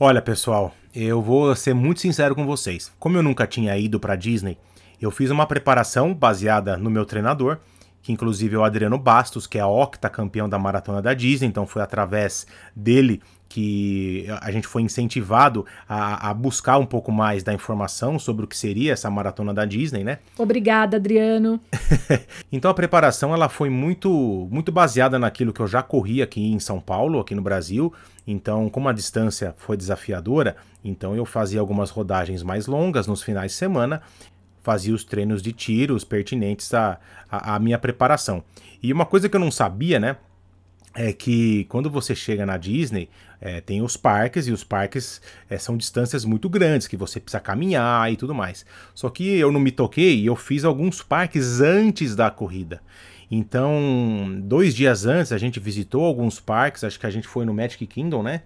Olha, 0.00 0.22
pessoal, 0.22 0.72
eu 0.94 1.20
vou 1.20 1.56
ser 1.56 1.74
muito 1.74 2.00
sincero 2.00 2.32
com 2.32 2.46
vocês. 2.46 2.92
Como 3.00 3.16
eu 3.16 3.22
nunca 3.22 3.48
tinha 3.48 3.76
ido 3.76 3.98
para 3.98 4.14
Disney, 4.14 4.56
eu 5.00 5.10
fiz 5.10 5.28
uma 5.28 5.44
preparação 5.44 6.14
baseada 6.14 6.76
no 6.76 6.88
meu 6.88 7.04
treinador, 7.04 7.58
que 8.00 8.12
inclusive 8.12 8.54
é 8.54 8.58
o 8.60 8.62
Adriano 8.62 8.96
Bastos, 8.96 9.44
que 9.44 9.58
é 9.58 9.60
a 9.60 9.66
octa 9.66 10.08
campeão 10.08 10.48
da 10.48 10.56
maratona 10.56 11.02
da 11.02 11.14
Disney, 11.14 11.48
então 11.48 11.66
foi 11.66 11.82
através 11.82 12.46
dele 12.76 13.20
que 13.48 14.26
a 14.42 14.50
gente 14.50 14.66
foi 14.66 14.82
incentivado 14.82 15.64
a, 15.88 16.28
a, 16.28 16.34
buscar 16.34 16.76
um 16.78 16.84
pouco 16.84 17.10
mais 17.10 17.42
da 17.42 17.52
informação 17.54 18.18
sobre 18.18 18.44
o 18.44 18.48
que 18.48 18.56
seria 18.56 18.92
essa 18.92 19.10
maratona 19.10 19.54
da 19.54 19.64
Disney, 19.64 20.04
né? 20.04 20.18
Obrigada, 20.36 20.98
Adriano. 20.98 21.58
então 22.52 22.70
a 22.70 22.74
preparação 22.74 23.32
ela 23.32 23.48
foi 23.48 23.70
muito 23.70 24.46
muito 24.50 24.70
baseada 24.70 25.18
naquilo 25.18 25.52
que 25.52 25.60
eu 25.60 25.66
já 25.66 25.82
corri 25.82 26.20
aqui 26.20 26.52
em 26.52 26.60
São 26.60 26.78
Paulo, 26.78 27.20
aqui 27.20 27.34
no 27.34 27.42
Brasil. 27.42 27.92
Então, 28.26 28.68
como 28.68 28.88
a 28.88 28.92
distância 28.92 29.54
foi 29.56 29.76
desafiadora, 29.76 30.56
então 30.84 31.16
eu 31.16 31.24
fazia 31.24 31.60
algumas 31.60 31.88
rodagens 31.88 32.42
mais 32.42 32.66
longas 32.66 33.06
nos 33.06 33.22
finais 33.22 33.52
de 33.52 33.56
semana, 33.56 34.02
fazia 34.62 34.94
os 34.94 35.02
treinos 35.02 35.40
de 35.40 35.52
tiros 35.52 36.04
pertinentes 36.04 36.74
à, 36.74 36.98
à, 37.30 37.54
à 37.54 37.58
minha 37.58 37.78
preparação. 37.78 38.44
E 38.82 38.92
uma 38.92 39.06
coisa 39.06 39.26
que 39.26 39.34
eu 39.34 39.40
não 39.40 39.50
sabia, 39.50 39.98
né? 39.98 40.16
É 40.94 41.12
que 41.12 41.64
quando 41.64 41.90
você 41.90 42.14
chega 42.14 42.44
na 42.44 42.56
Disney, 42.56 43.08
é, 43.40 43.60
tem 43.60 43.82
os 43.82 43.96
parques, 43.96 44.48
e 44.48 44.52
os 44.52 44.64
parques 44.64 45.20
é, 45.48 45.58
são 45.58 45.76
distâncias 45.76 46.24
muito 46.24 46.48
grandes, 46.48 46.88
que 46.88 46.96
você 46.96 47.20
precisa 47.20 47.40
caminhar 47.40 48.12
e 48.12 48.16
tudo 48.16 48.34
mais. 48.34 48.66
Só 48.94 49.08
que 49.08 49.38
eu 49.38 49.52
não 49.52 49.60
me 49.60 49.70
toquei 49.70 50.16
e 50.18 50.26
eu 50.26 50.34
fiz 50.34 50.64
alguns 50.64 51.02
parques 51.02 51.60
antes 51.60 52.16
da 52.16 52.30
corrida. 52.30 52.80
Então, 53.30 54.40
dois 54.42 54.74
dias 54.74 55.04
antes, 55.04 55.32
a 55.32 55.38
gente 55.38 55.60
visitou 55.60 56.04
alguns 56.04 56.40
parques, 56.40 56.82
acho 56.82 56.98
que 56.98 57.06
a 57.06 57.10
gente 57.10 57.28
foi 57.28 57.44
no 57.44 57.52
Magic 57.52 57.86
Kingdom, 57.86 58.22
né? 58.22 58.42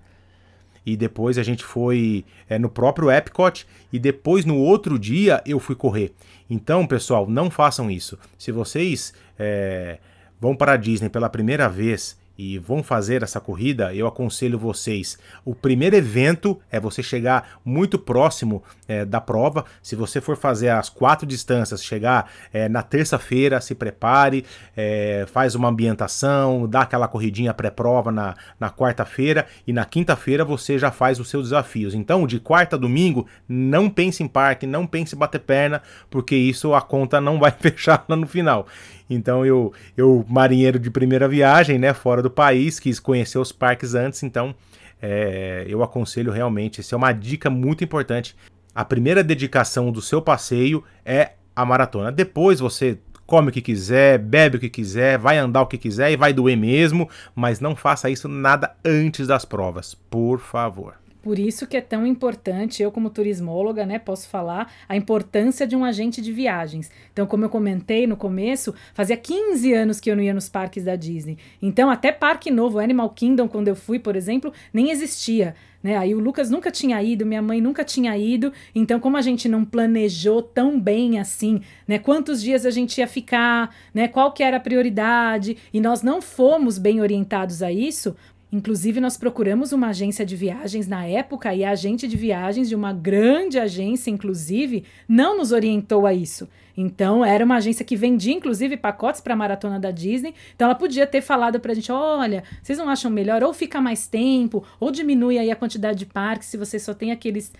e 0.84 0.96
depois 0.96 1.38
a 1.38 1.42
gente 1.42 1.64
foi 1.64 2.24
é, 2.48 2.58
no 2.58 2.68
próprio 2.68 3.10
Epcot 3.10 3.66
e 3.92 3.98
depois 3.98 4.44
no 4.44 4.56
outro 4.56 4.98
dia 4.98 5.42
eu 5.46 5.58
fui 5.58 5.74
correr. 5.74 6.12
Então, 6.50 6.86
pessoal, 6.86 7.28
não 7.28 7.50
façam 7.50 7.90
isso. 7.90 8.18
Se 8.36 8.50
vocês 8.50 9.14
é, 9.38 9.98
vão 10.40 10.56
para 10.56 10.72
a 10.72 10.76
Disney 10.76 11.08
pela 11.08 11.30
primeira 11.30 11.68
vez 11.68 12.20
e 12.42 12.58
vão 12.58 12.82
fazer 12.82 13.22
essa 13.22 13.40
corrida, 13.40 13.94
eu 13.94 14.06
aconselho 14.06 14.58
vocês. 14.58 15.16
O 15.44 15.54
primeiro 15.54 15.94
evento 15.94 16.58
é 16.72 16.80
você 16.80 17.00
chegar 17.00 17.60
muito 17.64 17.98
próximo 17.98 18.64
é, 18.88 19.04
da 19.04 19.20
prova. 19.20 19.64
Se 19.80 19.94
você 19.94 20.20
for 20.20 20.36
fazer 20.36 20.70
as 20.70 20.88
quatro 20.88 21.24
distâncias, 21.24 21.84
chegar 21.84 22.30
é, 22.52 22.68
na 22.68 22.82
terça-feira, 22.82 23.60
se 23.60 23.76
prepare, 23.76 24.44
é, 24.76 25.24
faz 25.32 25.54
uma 25.54 25.68
ambientação, 25.68 26.68
dá 26.68 26.80
aquela 26.80 27.06
corridinha 27.06 27.54
pré-prova 27.54 28.10
na, 28.10 28.34
na 28.58 28.70
quarta-feira 28.70 29.46
e 29.64 29.72
na 29.72 29.84
quinta-feira 29.84 30.44
você 30.44 30.78
já 30.78 30.90
faz 30.90 31.20
os 31.20 31.30
seus 31.30 31.44
desafios. 31.44 31.94
Então, 31.94 32.26
de 32.26 32.40
quarta 32.40 32.74
a 32.74 32.78
domingo, 32.78 33.26
não 33.48 33.88
pense 33.88 34.22
em 34.22 34.28
parque, 34.28 34.66
não 34.66 34.84
pense 34.84 35.14
em 35.14 35.18
bater 35.18 35.40
perna, 35.40 35.80
porque 36.10 36.34
isso 36.34 36.74
a 36.74 36.82
conta 36.82 37.20
não 37.20 37.38
vai 37.38 37.52
fechar 37.56 38.04
lá 38.08 38.16
no 38.16 38.26
final. 38.26 38.66
Então 39.14 39.44
eu, 39.44 39.72
eu 39.96 40.24
marinheiro 40.28 40.78
de 40.78 40.90
primeira 40.90 41.28
viagem, 41.28 41.78
né, 41.78 41.92
fora 41.92 42.22
do 42.22 42.30
país, 42.32 42.80
quis 42.80 42.98
conhecer 42.98 43.38
os 43.38 43.52
parques 43.52 43.94
antes, 43.94 44.22
então 44.22 44.54
é, 45.00 45.64
eu 45.68 45.82
aconselho 45.82 46.32
realmente, 46.32 46.80
isso 46.80 46.94
é 46.94 46.98
uma 46.98 47.12
dica 47.12 47.50
muito 47.50 47.84
importante. 47.84 48.34
A 48.74 48.84
primeira 48.84 49.22
dedicação 49.22 49.92
do 49.92 50.00
seu 50.00 50.22
passeio 50.22 50.82
é 51.04 51.32
a 51.54 51.64
maratona. 51.64 52.10
Depois 52.10 52.58
você 52.58 52.98
come 53.26 53.48
o 53.48 53.52
que 53.52 53.60
quiser, 53.60 54.18
bebe 54.18 54.56
o 54.56 54.60
que 54.60 54.68
quiser, 54.68 55.18
vai 55.18 55.38
andar 55.38 55.62
o 55.62 55.66
que 55.66 55.78
quiser 55.78 56.10
e 56.10 56.16
vai 56.16 56.32
doer 56.32 56.56
mesmo, 56.56 57.08
mas 57.34 57.60
não 57.60 57.76
faça 57.76 58.10
isso 58.10 58.28
nada 58.28 58.74
antes 58.84 59.26
das 59.26 59.44
provas, 59.44 59.94
por 59.94 60.38
favor. 60.38 61.01
Por 61.22 61.38
isso 61.38 61.66
que 61.66 61.76
é 61.76 61.80
tão 61.80 62.04
importante, 62.04 62.82
eu 62.82 62.90
como 62.90 63.08
turismóloga, 63.08 63.86
né, 63.86 63.98
posso 63.98 64.28
falar 64.28 64.72
a 64.88 64.96
importância 64.96 65.66
de 65.66 65.76
um 65.76 65.84
agente 65.84 66.20
de 66.20 66.32
viagens. 66.32 66.90
Então, 67.12 67.26
como 67.26 67.44
eu 67.44 67.48
comentei 67.48 68.06
no 68.06 68.16
começo, 68.16 68.74
fazia 68.92 69.16
15 69.16 69.72
anos 69.72 70.00
que 70.00 70.10
eu 70.10 70.16
não 70.16 70.22
ia 70.22 70.34
nos 70.34 70.48
parques 70.48 70.84
da 70.84 70.96
Disney. 70.96 71.38
Então, 71.60 71.88
até 71.90 72.10
parque 72.10 72.50
novo, 72.50 72.80
Animal 72.80 73.10
Kingdom, 73.10 73.48
quando 73.48 73.68
eu 73.68 73.76
fui, 73.76 73.98
por 73.98 74.16
exemplo, 74.16 74.52
nem 74.72 74.90
existia. 74.90 75.54
Né? 75.82 75.96
Aí 75.96 76.14
o 76.14 76.20
Lucas 76.20 76.48
nunca 76.48 76.70
tinha 76.70 77.02
ido, 77.02 77.26
minha 77.26 77.42
mãe 77.42 77.60
nunca 77.60 77.84
tinha 77.84 78.16
ido. 78.16 78.52
Então, 78.74 79.00
como 79.00 79.16
a 79.16 79.20
gente 79.20 79.48
não 79.48 79.64
planejou 79.64 80.40
tão 80.40 80.78
bem 80.78 81.18
assim, 81.18 81.60
né? 81.88 81.98
Quantos 81.98 82.40
dias 82.40 82.64
a 82.64 82.70
gente 82.70 82.98
ia 82.98 83.06
ficar, 83.06 83.74
né? 83.92 84.06
Qual 84.06 84.32
que 84.32 84.42
era 84.42 84.58
a 84.58 84.60
prioridade? 84.60 85.56
E 85.72 85.80
nós 85.80 86.02
não 86.02 86.22
fomos 86.22 86.78
bem 86.78 87.00
orientados 87.00 87.62
a 87.62 87.72
isso, 87.72 88.14
Inclusive, 88.52 89.00
nós 89.00 89.16
procuramos 89.16 89.72
uma 89.72 89.88
agência 89.88 90.26
de 90.26 90.36
viagens 90.36 90.86
na 90.86 91.06
época 91.06 91.54
e 91.54 91.64
a 91.64 91.70
agente 91.70 92.06
de 92.06 92.18
viagens 92.18 92.68
de 92.68 92.74
uma 92.74 92.92
grande 92.92 93.58
agência, 93.58 94.10
inclusive, 94.10 94.84
não 95.08 95.38
nos 95.38 95.52
orientou 95.52 96.06
a 96.06 96.12
isso. 96.12 96.46
Então, 96.76 97.24
era 97.24 97.46
uma 97.46 97.56
agência 97.56 97.82
que 97.82 97.96
vendia, 97.96 98.34
inclusive, 98.34 98.76
pacotes 98.76 99.22
para 99.22 99.32
a 99.32 99.36
maratona 99.36 99.80
da 99.80 99.90
Disney. 99.90 100.34
Então, 100.54 100.66
ela 100.66 100.74
podia 100.74 101.06
ter 101.06 101.22
falado 101.22 101.58
para 101.60 101.72
a 101.72 101.74
gente: 101.74 101.90
olha, 101.90 102.44
vocês 102.62 102.78
não 102.78 102.90
acham 102.90 103.10
melhor 103.10 103.42
ou 103.42 103.54
ficar 103.54 103.80
mais 103.80 104.06
tempo, 104.06 104.62
ou 104.78 104.90
diminui 104.90 105.38
aí 105.38 105.50
a 105.50 105.56
quantidade 105.56 105.98
de 105.98 106.06
parques 106.06 106.48
se 106.48 106.58
você 106.58 106.78
só 106.78 106.92
tem 106.92 107.10
aqueles 107.10 107.52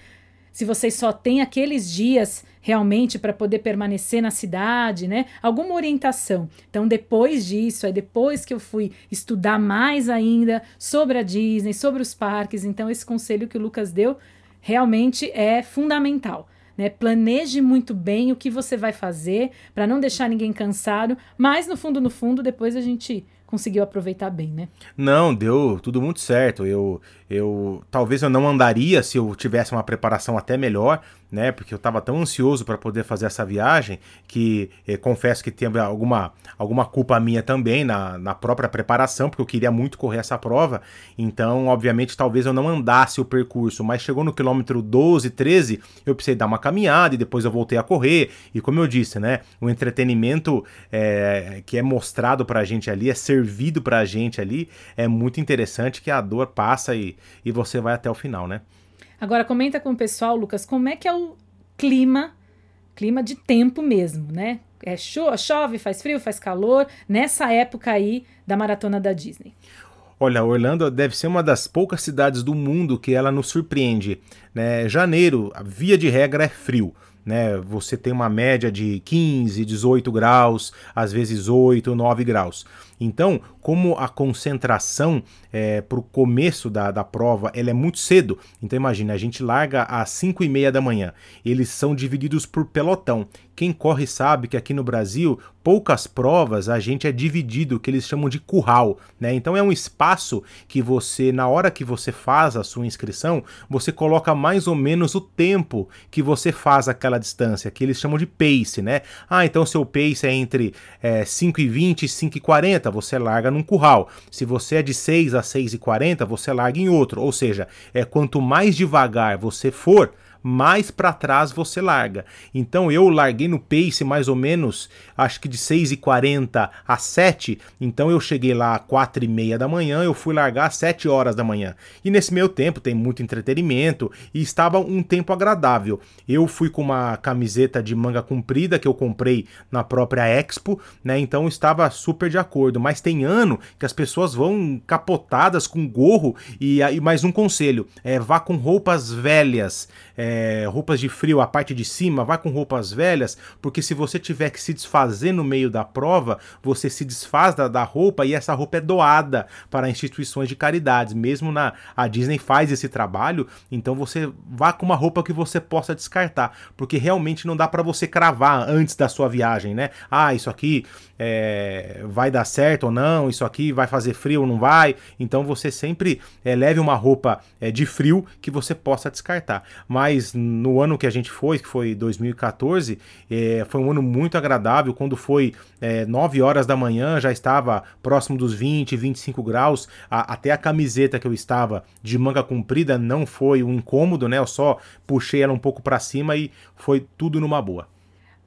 se 0.53 0.65
vocês 0.65 0.95
só 0.95 1.13
têm 1.13 1.41
aqueles 1.41 1.91
dias 1.91 2.45
realmente 2.61 3.19
para 3.19 3.33
poder 3.33 3.59
permanecer 3.59 4.23
na 4.23 4.31
cidade, 4.31 5.09
né? 5.09 5.27
Alguma 5.43 5.75
orientação. 5.75 6.49
Então, 6.71 6.87
depois 6.87 7.45
disso, 7.45 7.87
aí 7.87 7.93
depois 7.93 8.45
que 8.45 8.55
eu 8.55 8.61
fui 8.61 8.93
estudar 9.11 9.59
mais 9.59 10.09
ainda 10.09 10.63
sobre 10.79 11.19
a 11.19 11.23
Disney, 11.23 11.75
sobre 11.75 12.03
os 12.03 12.15
parques, 12.15 12.65
então 12.65 12.89
esse 12.89 13.05
conselho 13.05 13.49
que 13.49 13.59
o 13.59 13.61
Lucas 13.61 13.91
deu 13.91 14.17
realmente 14.61 15.31
é 15.33 15.63
fundamental. 15.63 16.49
Né? 16.79 16.89
Planeje 16.89 17.61
muito 17.61 17.93
bem 17.93 18.31
o 18.31 18.37
que 18.37 18.49
você 18.49 18.77
vai 18.77 18.93
fazer 18.93 19.51
para 19.75 19.87
não 19.87 20.01
deixar 20.01 20.29
ninguém 20.29 20.53
cansado, 20.53 21.19
mas 21.37 21.67
no 21.67 21.77
fundo, 21.77 22.01
no 22.01 22.11
fundo, 22.11 22.43
depois 22.43 22.77
a 22.77 22.81
gente 22.81 23.27
conseguiu 23.53 23.83
aproveitar 23.83 24.31
bem, 24.31 24.49
né? 24.49 24.69
Não, 24.97 25.35
deu 25.35 25.79
tudo 25.79 26.01
muito 26.01 26.21
certo. 26.21 26.65
Eu, 26.65 27.03
eu 27.29 27.83
talvez 27.91 28.23
eu 28.23 28.31
não 28.31 28.49
andaria 28.49 29.03
se 29.03 29.19
eu 29.19 29.35
tivesse 29.35 29.73
uma 29.73 29.83
preparação 29.83 30.39
até 30.39 30.57
melhor, 30.57 31.03
né? 31.33 31.51
Porque 31.51 31.73
eu 31.73 31.77
estava 31.77 32.01
tão 32.03 32.21
ansioso 32.21 32.63
para 32.63 32.77
poder 32.77 33.03
fazer 33.03 33.25
essa 33.25 33.45
viagem 33.45 33.99
que 34.29 34.71
eh, 34.87 34.99
confesso 34.99 35.43
que 35.43 35.51
teve 35.51 35.79
alguma, 35.79 36.35
alguma 36.59 36.85
culpa 36.85 37.19
minha 37.19 37.43
também 37.43 37.85
na, 37.85 38.19
na 38.19 38.35
própria 38.35 38.69
preparação, 38.69 39.31
porque 39.31 39.41
eu 39.41 39.47
queria 39.47 39.71
muito 39.71 39.97
correr 39.97 40.19
essa 40.19 40.37
prova. 40.37 40.83
Então, 41.17 41.69
obviamente, 41.69 42.15
talvez 42.15 42.45
eu 42.45 42.53
não 42.53 42.69
andasse 42.69 43.19
o 43.19 43.25
percurso, 43.25 43.83
mas 43.83 44.03
chegou 44.03 44.23
no 44.23 44.33
quilômetro 44.33 44.83
12, 44.83 45.31
13, 45.31 45.81
eu 46.05 46.15
precisei 46.15 46.35
dar 46.35 46.45
uma 46.45 46.59
caminhada 46.59 47.15
e 47.15 47.19
depois 47.19 47.47
eu 47.47 47.51
voltei 47.51 47.79
a 47.79 47.83
correr. 47.83 48.31
E 48.55 48.61
como 48.61 48.79
eu 48.79 48.87
disse, 48.87 49.19
né? 49.19 49.41
O 49.59 49.71
entretenimento 49.71 50.63
é, 50.93 51.63
que 51.65 51.79
é 51.79 51.83
mostrado 51.83 52.45
para 52.45 52.61
a 52.61 52.65
gente 52.65 52.91
ali, 52.91 53.09
é 53.09 53.15
servido 53.15 53.81
para 53.81 54.01
a 54.01 54.05
gente 54.05 54.39
ali, 54.39 54.69
é 54.97 55.09
muito 55.09 55.41
interessante 55.41 56.03
que 56.03 56.11
a 56.11 56.21
dor 56.21 56.49
passa 56.49 56.95
e, 56.95 57.17
e 57.43 57.51
você 57.51 57.81
vai 57.81 57.95
até 57.95 58.11
o 58.11 58.15
final, 58.15 58.47
né? 58.47 58.61
Agora 59.23 59.45
comenta 59.45 59.79
com 59.79 59.93
o 59.93 59.97
pessoal, 59.97 60.37
Lucas, 60.37 60.67
como 60.67 60.89
é 60.89 60.97
que 60.97 61.07
é 61.07 61.15
o 61.15 61.37
clima, 61.77 62.33
clima 62.93 63.23
de 63.23 63.37
tempo 63.37 63.81
mesmo, 63.81 64.27
né? 64.33 64.59
É 64.83 64.97
cho 64.97 65.37
chove, 65.37 65.79
faz 65.79 66.03
frio, 66.03 66.19
faz 66.19 66.41
calor, 66.41 66.89
nessa 67.09 67.53
época 67.53 67.93
aí 67.93 68.25
da 68.45 68.57
maratona 68.57 69.01
da 69.01 69.13
Disney. 69.13 69.55
Olha, 70.19 70.43
Orlando 70.43 70.91
deve 70.91 71.17
ser 71.17 71.29
uma 71.29 71.41
das 71.41 71.69
poucas 71.69 72.03
cidades 72.03 72.43
do 72.43 72.53
mundo 72.53 72.99
que 72.99 73.15
ela 73.15 73.31
nos 73.31 73.47
surpreende. 73.47 74.21
Né? 74.53 74.89
Janeiro, 74.89 75.53
via 75.65 75.97
de 75.97 76.09
regra, 76.09 76.43
é 76.43 76.49
frio. 76.49 76.93
Né? 77.25 77.57
Você 77.59 77.97
tem 77.97 78.13
uma 78.13 78.29
média 78.29 78.73
de 78.73 78.99
15, 79.05 79.65
18 79.65 80.11
graus, 80.11 80.73
às 80.97 81.13
vezes 81.13 81.47
8, 81.47 81.95
9 81.95 82.25
graus. 82.25 82.67
Então, 83.05 83.41
como 83.61 83.95
a 83.95 84.09
concentração 84.09 85.23
é, 85.53 85.81
para 85.81 85.99
o 85.99 86.03
começo 86.03 86.69
da, 86.69 86.91
da 86.91 87.05
prova 87.05 87.51
ela 87.55 87.71
é 87.71 87.73
muito 87.73 87.99
cedo, 87.99 88.39
então 88.63 88.77
imagina, 88.77 89.13
a 89.13 89.19
gente 89.19 89.43
larga 89.43 89.85
às 89.85 90.11
5 90.11 90.43
e 90.43 90.49
meia 90.49 90.73
da 90.73 90.81
manhã. 90.81 91.13
Eles 91.45 91.69
são 91.69 91.95
divididos 91.95 92.45
por 92.47 92.67
pelotão. 92.67 93.27
Quem 93.55 93.73
corre 93.73 94.07
sabe 94.07 94.49
que 94.49 94.57
aqui 94.57 94.73
no 94.73 94.83
Brasil, 94.83 95.39
poucas 95.63 96.07
provas 96.07 96.69
a 96.69 96.81
gente 96.81 97.07
é 97.07 97.13
dividido, 97.13 97.79
que 97.79 97.91
eles 97.91 98.09
chamam 98.09 98.29
de 98.29 98.41
curral. 98.41 98.99
Né? 99.21 99.35
Então 99.35 99.57
é 99.57 99.63
um 99.63 99.71
espaço 99.71 100.43
que 100.67 100.81
você, 100.81 101.31
na 101.31 101.47
hora 101.47 101.71
que 101.71 101.85
você 101.85 102.11
faz 102.11 102.57
a 102.57 102.65
sua 102.65 102.87
inscrição, 102.87 103.45
você 103.69 103.93
coloca 103.93 104.35
mais 104.35 104.67
ou 104.67 104.75
menos 104.75 105.15
o 105.15 105.21
tempo 105.21 105.89
que 106.11 106.23
você 106.23 106.51
faz 106.51 106.89
aquela 106.89 107.19
distância, 107.19 107.71
que 107.71 107.85
eles 107.85 108.01
chamam 108.01 108.19
de 108.19 108.27
pace. 108.27 108.81
Né? 108.81 109.03
Ah, 109.29 109.45
então 109.45 109.67
seu 109.67 109.85
pace 109.85 110.27
é 110.27 110.33
entre 110.33 110.75
é, 111.03 111.25
5 111.25 111.61
e 111.61 111.69
20 111.69 112.03
e 112.05 112.09
5 112.09 112.39
e 112.39 112.41
40 112.41 112.91
você 112.93 113.19
larga 113.19 113.51
num 113.51 113.63
curral. 113.63 114.09
Se 114.31 114.45
você 114.45 114.77
é 114.77 114.83
de 114.83 114.95
6 114.95 115.35
a 115.35 115.43
6 115.43 115.75
e 115.75 115.79
40, 115.79 116.25
você 116.25 116.53
larga 116.53 116.79
em 116.79 116.89
outro. 116.89 117.21
Ou 117.21 117.33
seja, 117.33 117.67
é 117.93 118.05
quanto 118.05 118.41
mais 118.41 118.77
devagar 118.77 119.37
você 119.37 119.73
for, 119.73 120.13
mais 120.43 120.91
para 120.91 121.13
trás 121.13 121.53
você 121.53 121.81
larga. 121.81 122.25
Então 122.55 122.91
eu 122.91 123.09
larguei 123.09 123.49
no 123.49 123.59
pace 123.59 124.05
mais 124.05 124.29
ou 124.29 124.37
menos, 124.37 124.89
acho 125.17 125.41
que 125.41 125.49
de 125.49 125.59
6h40 125.59 126.71
a 126.87 126.97
7, 126.97 127.59
então 127.81 128.11
eu 128.11 128.21
cheguei 128.21 128.55
lá 128.55 128.75
às 128.77 128.83
4 128.83 129.25
e 129.25 129.29
meia 129.29 129.59
da 129.59 129.69
manhã, 129.69 130.03
eu 130.03 130.15
fui 130.15 130.35
largar 130.35 130.67
às 130.67 130.77
7 130.77 131.09
horas 131.09 131.35
da 131.35 131.45
manhã. 131.45 131.75
E 132.05 132.11
nesse 132.11 132.33
meio 132.33 132.49
tempo 132.49 132.81
tem 132.81 132.95
muito 132.95 133.23
entretenimento 133.23 134.11
e 134.35 134.41
estava 134.43 134.79
um 134.79 135.03
tempo 135.03 135.33
agradável. 135.33 136.01
Eu 136.29 136.47
fui 136.47 136.69
com 136.69 136.83
uma 136.83 137.17
camiseta 137.17 137.83
de 137.83 137.95
manga 137.95 138.23
comprida 138.23 138.79
que 138.79 138.89
eu 138.89 138.95
comprei 138.95 139.47
na 139.71 139.85
própria 139.85 140.27
Expo, 140.27 140.81
né? 141.05 141.19
Então 141.19 141.47
estava 141.49 141.89
super 141.91 142.29
de 142.31 142.39
acordo. 142.39 142.81
Mas 142.81 143.01
tem 143.01 143.25
ano 143.25 143.59
que 143.79 143.87
as 143.87 143.93
pessoas 143.93 144.35
vão 144.35 144.81
capotadas 144.87 145.67
com 145.67 145.89
gorro 145.89 146.35
e, 146.61 146.83
aí 146.83 147.01
mais 147.01 147.25
um 147.25 147.33
conselho, 147.33 147.87
é, 148.03 148.19
vá 148.19 148.41
com 148.41 148.57
roupas 148.57 149.13
velhas. 149.13 149.89
É, 150.17 150.32
é, 150.33 150.65
roupas 150.67 150.99
de 150.99 151.09
frio, 151.11 151.43
a 151.43 151.47
parte 151.47 151.75
de 151.75 151.85
cima, 151.85 152.25
vai 152.25 152.39
com 152.39 152.49
roupas 152.49 152.91
velhas, 152.91 153.37
porque 153.61 153.83
se 153.83 153.93
você 153.93 154.19
tiver 154.19 154.49
que 154.49 154.61
se 154.61 154.73
desfazer 154.73 155.33
no 155.33 155.45
meio 155.45 155.69
da 155.69 155.85
prova, 155.85 156.39
você 156.63 156.89
se 156.89 157.05
desfaz 157.05 157.55
da, 157.55 157.69
da 157.69 157.85
roupa 157.85 158.25
e 158.25 158.33
essa 158.33 158.55
roupa 158.55 158.79
é 158.79 158.81
doada 158.81 159.47
para 159.71 159.91
instituições 159.91 160.49
de 160.49 160.57
caridades. 160.57 161.13
Mesmo 161.13 161.53
na 161.53 161.75
a 161.95 162.09
Disney 162.09 162.39
faz 162.39 162.73
esse 162.73 162.89
trabalho, 162.89 163.47
então 163.71 163.95
você 163.95 164.33
vá 164.49 164.73
com 164.73 164.87
uma 164.87 164.97
roupa 164.97 165.23
que 165.23 165.33
você 165.33 165.61
possa 165.61 165.95
descartar, 165.95 166.57
porque 166.77 166.97
realmente 166.97 167.47
não 167.47 167.57
dá 167.57 167.69
para 167.69 167.83
você 167.83 168.07
cravar 168.07 168.69
antes 168.69 168.97
da 168.97 169.09
sua 169.09 169.29
viagem, 169.29 169.75
né? 169.75 169.91
Ah, 170.11 170.33
isso 170.33 170.49
aqui 170.49 170.87
é, 171.25 172.01
vai 172.05 172.33
dar 172.33 172.45
certo 172.45 172.85
ou 172.85 172.91
não, 172.91 173.29
isso 173.29 173.45
aqui 173.45 173.71
vai 173.71 173.87
fazer 173.87 174.13
frio 174.13 174.41
ou 174.41 174.47
não 174.47 174.59
vai. 174.59 174.97
Então 175.21 175.45
você 175.45 175.71
sempre 175.71 176.21
é, 176.45 176.57
leve 176.57 176.81
uma 176.81 176.97
roupa 176.97 177.39
é, 177.61 177.71
de 177.71 177.87
frio 177.87 178.27
que 178.41 178.51
você 178.51 178.75
possa 178.75 179.09
descartar. 179.09 179.63
Mas 179.87 180.35
no 180.35 180.81
ano 180.81 180.99
que 180.99 181.07
a 181.07 181.11
gente 181.11 181.31
foi, 181.31 181.61
que 181.61 181.69
foi 181.69 181.95
2014, 181.95 182.99
é, 183.31 183.65
foi 183.69 183.81
um 183.81 183.93
ano 183.93 184.03
muito 184.03 184.37
agradável. 184.37 184.93
Quando 184.93 185.17
foi 185.17 185.55
é, 185.81 186.05
9 186.07 186.43
horas 186.43 186.67
da 186.67 186.77
manhã, 186.77 187.21
já 187.21 187.31
estava 187.31 187.85
próximo 188.03 188.37
dos 188.37 188.53
20, 188.53 188.97
25 188.97 189.43
graus. 189.45 189.89
A, 190.11 190.33
até 190.33 190.51
a 190.51 190.59
camiseta 190.59 191.21
que 191.21 191.27
eu 191.27 191.33
estava 191.33 191.85
de 192.03 192.19
manga 192.19 192.43
comprida 192.43 192.99
não 192.99 193.25
foi 193.25 193.63
um 193.63 193.75
incômodo, 193.75 194.29
né? 194.29 194.39
Eu 194.39 194.47
só 194.47 194.79
puxei 195.07 195.41
ela 195.41 195.53
um 195.53 195.59
pouco 195.59 195.81
para 195.81 196.01
cima 196.01 196.37
e 196.37 196.51
foi 196.75 197.07
tudo 197.17 197.41
numa 197.41 197.63
boa. 197.63 197.92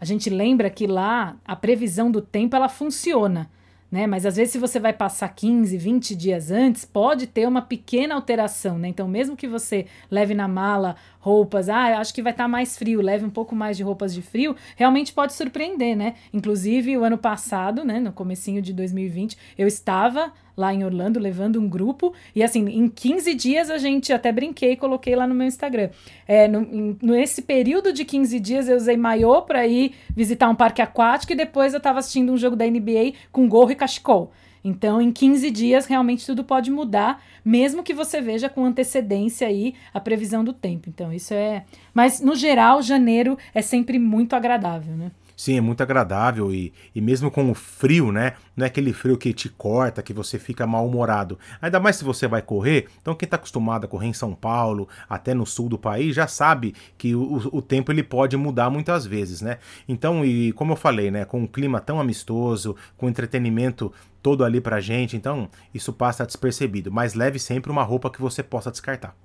A 0.05 0.07
gente 0.07 0.29
lembra 0.29 0.69
que 0.69 0.85
lá 0.85 1.35
a 1.43 1.55
previsão 1.55 2.11
do 2.11 2.21
tempo 2.21 2.55
ela 2.55 2.69
funciona 2.69 3.49
né? 3.95 4.07
Mas 4.07 4.25
às 4.25 4.35
vezes, 4.35 4.51
se 4.51 4.59
você 4.59 4.77
vai 4.77 4.91
passar 4.91 5.29
15, 5.29 5.77
20 5.77 6.15
dias 6.15 6.51
antes, 6.51 6.83
pode 6.83 7.27
ter 7.27 7.47
uma 7.47 7.61
pequena 7.61 8.13
alteração, 8.13 8.77
né? 8.77 8.89
Então, 8.89 9.07
mesmo 9.07 9.37
que 9.37 9.47
você 9.47 9.85
leve 10.11 10.33
na 10.33 10.49
mala 10.49 10.97
roupas, 11.25 11.69
ah, 11.69 11.99
acho 11.99 12.13
que 12.13 12.21
vai 12.21 12.31
estar 12.31 12.43
tá 12.43 12.47
mais 12.47 12.77
frio, 12.77 13.01
leve 13.01 13.25
um 13.25 13.31
pouco 13.31 13.55
mais 13.55 13.75
de 13.75 13.81
roupas 13.81 14.13
de 14.13 14.21
frio, 14.21 14.55
realmente 14.75 15.11
pode 15.11 15.33
surpreender, 15.33 15.97
né? 15.97 16.13
Inclusive, 16.31 16.95
o 16.95 17.03
ano 17.03 17.17
passado, 17.17 17.83
né, 17.83 17.99
no 17.99 18.11
comecinho 18.11 18.61
de 18.61 18.71
2020, 18.71 19.35
eu 19.57 19.67
estava 19.67 20.31
lá 20.55 20.71
em 20.71 20.85
Orlando 20.85 21.19
levando 21.19 21.59
um 21.59 21.67
grupo 21.67 22.13
e 22.35 22.43
assim, 22.43 22.63
em 22.69 22.87
15 22.87 23.33
dias 23.33 23.71
a 23.71 23.79
gente 23.79 24.13
até 24.13 24.31
brinquei 24.31 24.73
e 24.73 24.77
coloquei 24.77 25.15
lá 25.15 25.25
no 25.25 25.33
meu 25.33 25.47
Instagram. 25.47 25.89
É, 26.27 26.47
no, 26.47 26.61
em, 26.61 26.95
nesse 27.01 27.41
período 27.41 27.91
de 27.91 28.05
15 28.05 28.39
dias 28.39 28.69
eu 28.69 28.77
usei 28.77 28.95
maiô 28.95 29.41
para 29.41 29.65
ir 29.65 29.95
visitar 30.15 30.47
um 30.47 30.55
parque 30.55 30.81
aquático 30.81 31.33
e 31.33 31.35
depois 31.35 31.73
eu 31.73 31.79
estava 31.79 31.97
assistindo 31.97 32.31
um 32.31 32.37
jogo 32.37 32.55
da 32.55 32.65
NBA 32.67 33.13
com 33.31 33.49
gorro 33.49 33.71
e 33.71 33.75
cachecol. 33.75 34.31
Então, 34.67 34.99
em 34.99 35.11
15 35.11 35.51
dias, 35.51 35.85
realmente 35.85 36.25
tudo 36.25 36.43
pode 36.43 36.71
mudar, 36.71 37.23
mesmo 37.45 37.83
que 37.83 37.93
você 37.93 38.19
veja 38.19 38.49
com 38.49 38.65
antecedência 38.65 39.47
aí 39.47 39.75
a 39.93 39.99
previsão 39.99 40.43
do 40.43 40.51
tempo. 40.51 40.89
Então, 40.89 41.13
isso 41.13 41.35
é. 41.35 41.63
Mas, 41.93 42.19
no 42.19 42.35
geral, 42.35 42.81
janeiro 42.81 43.37
é 43.53 43.61
sempre 43.61 43.99
muito 43.99 44.35
agradável, 44.35 44.95
né? 44.95 45.11
Sim, 45.35 45.57
é 45.57 45.61
muito 45.61 45.81
agradável 45.81 46.53
e, 46.53 46.73
e 46.93 47.01
mesmo 47.01 47.29
com 47.29 47.51
o 47.51 47.53
frio, 47.53 48.11
né? 48.11 48.33
Não 48.55 48.63
é 48.63 48.67
aquele 48.67 48.93
frio 48.93 49.17
que 49.17 49.33
te 49.33 49.49
corta, 49.49 50.01
que 50.01 50.13
você 50.13 50.39
fica 50.39 50.65
mal-humorado. 50.65 51.37
Ainda 51.61 51.79
mais 51.79 51.97
se 51.97 52.03
você 52.03 52.27
vai 52.27 52.41
correr. 52.41 52.87
Então, 53.01 53.13
quem 53.13 53.27
está 53.27 53.35
acostumado 53.35 53.85
a 53.85 53.87
correr 53.87 54.07
em 54.07 54.13
São 54.13 54.33
Paulo, 54.33 54.87
até 55.09 55.33
no 55.33 55.45
sul 55.45 55.67
do 55.67 55.77
país, 55.77 56.15
já 56.15 56.27
sabe 56.27 56.73
que 56.97 57.13
o, 57.15 57.49
o 57.51 57.61
tempo 57.61 57.91
ele 57.91 58.03
pode 58.03 58.37
mudar 58.37 58.69
muitas 58.69 59.05
vezes, 59.05 59.41
né? 59.41 59.57
Então, 59.87 60.23
e 60.23 60.53
como 60.53 60.71
eu 60.71 60.77
falei, 60.77 61.11
né? 61.11 61.25
Com 61.25 61.41
um 61.41 61.47
clima 61.47 61.81
tão 61.81 61.99
amistoso, 61.99 62.75
com 62.95 63.09
entretenimento 63.09 63.91
todo 64.21 64.43
ali 64.43 64.59
pra 64.59 64.79
gente, 64.79 65.15
então 65.15 65.47
isso 65.73 65.93
passa 65.93 66.25
despercebido. 66.25 66.91
Mas 66.91 67.13
leve 67.13 67.37
sempre 67.37 67.71
uma 67.71 67.83
roupa 67.83 68.09
que 68.09 68.21
você 68.21 68.41
possa 68.41 68.71
descartar. 68.71 69.15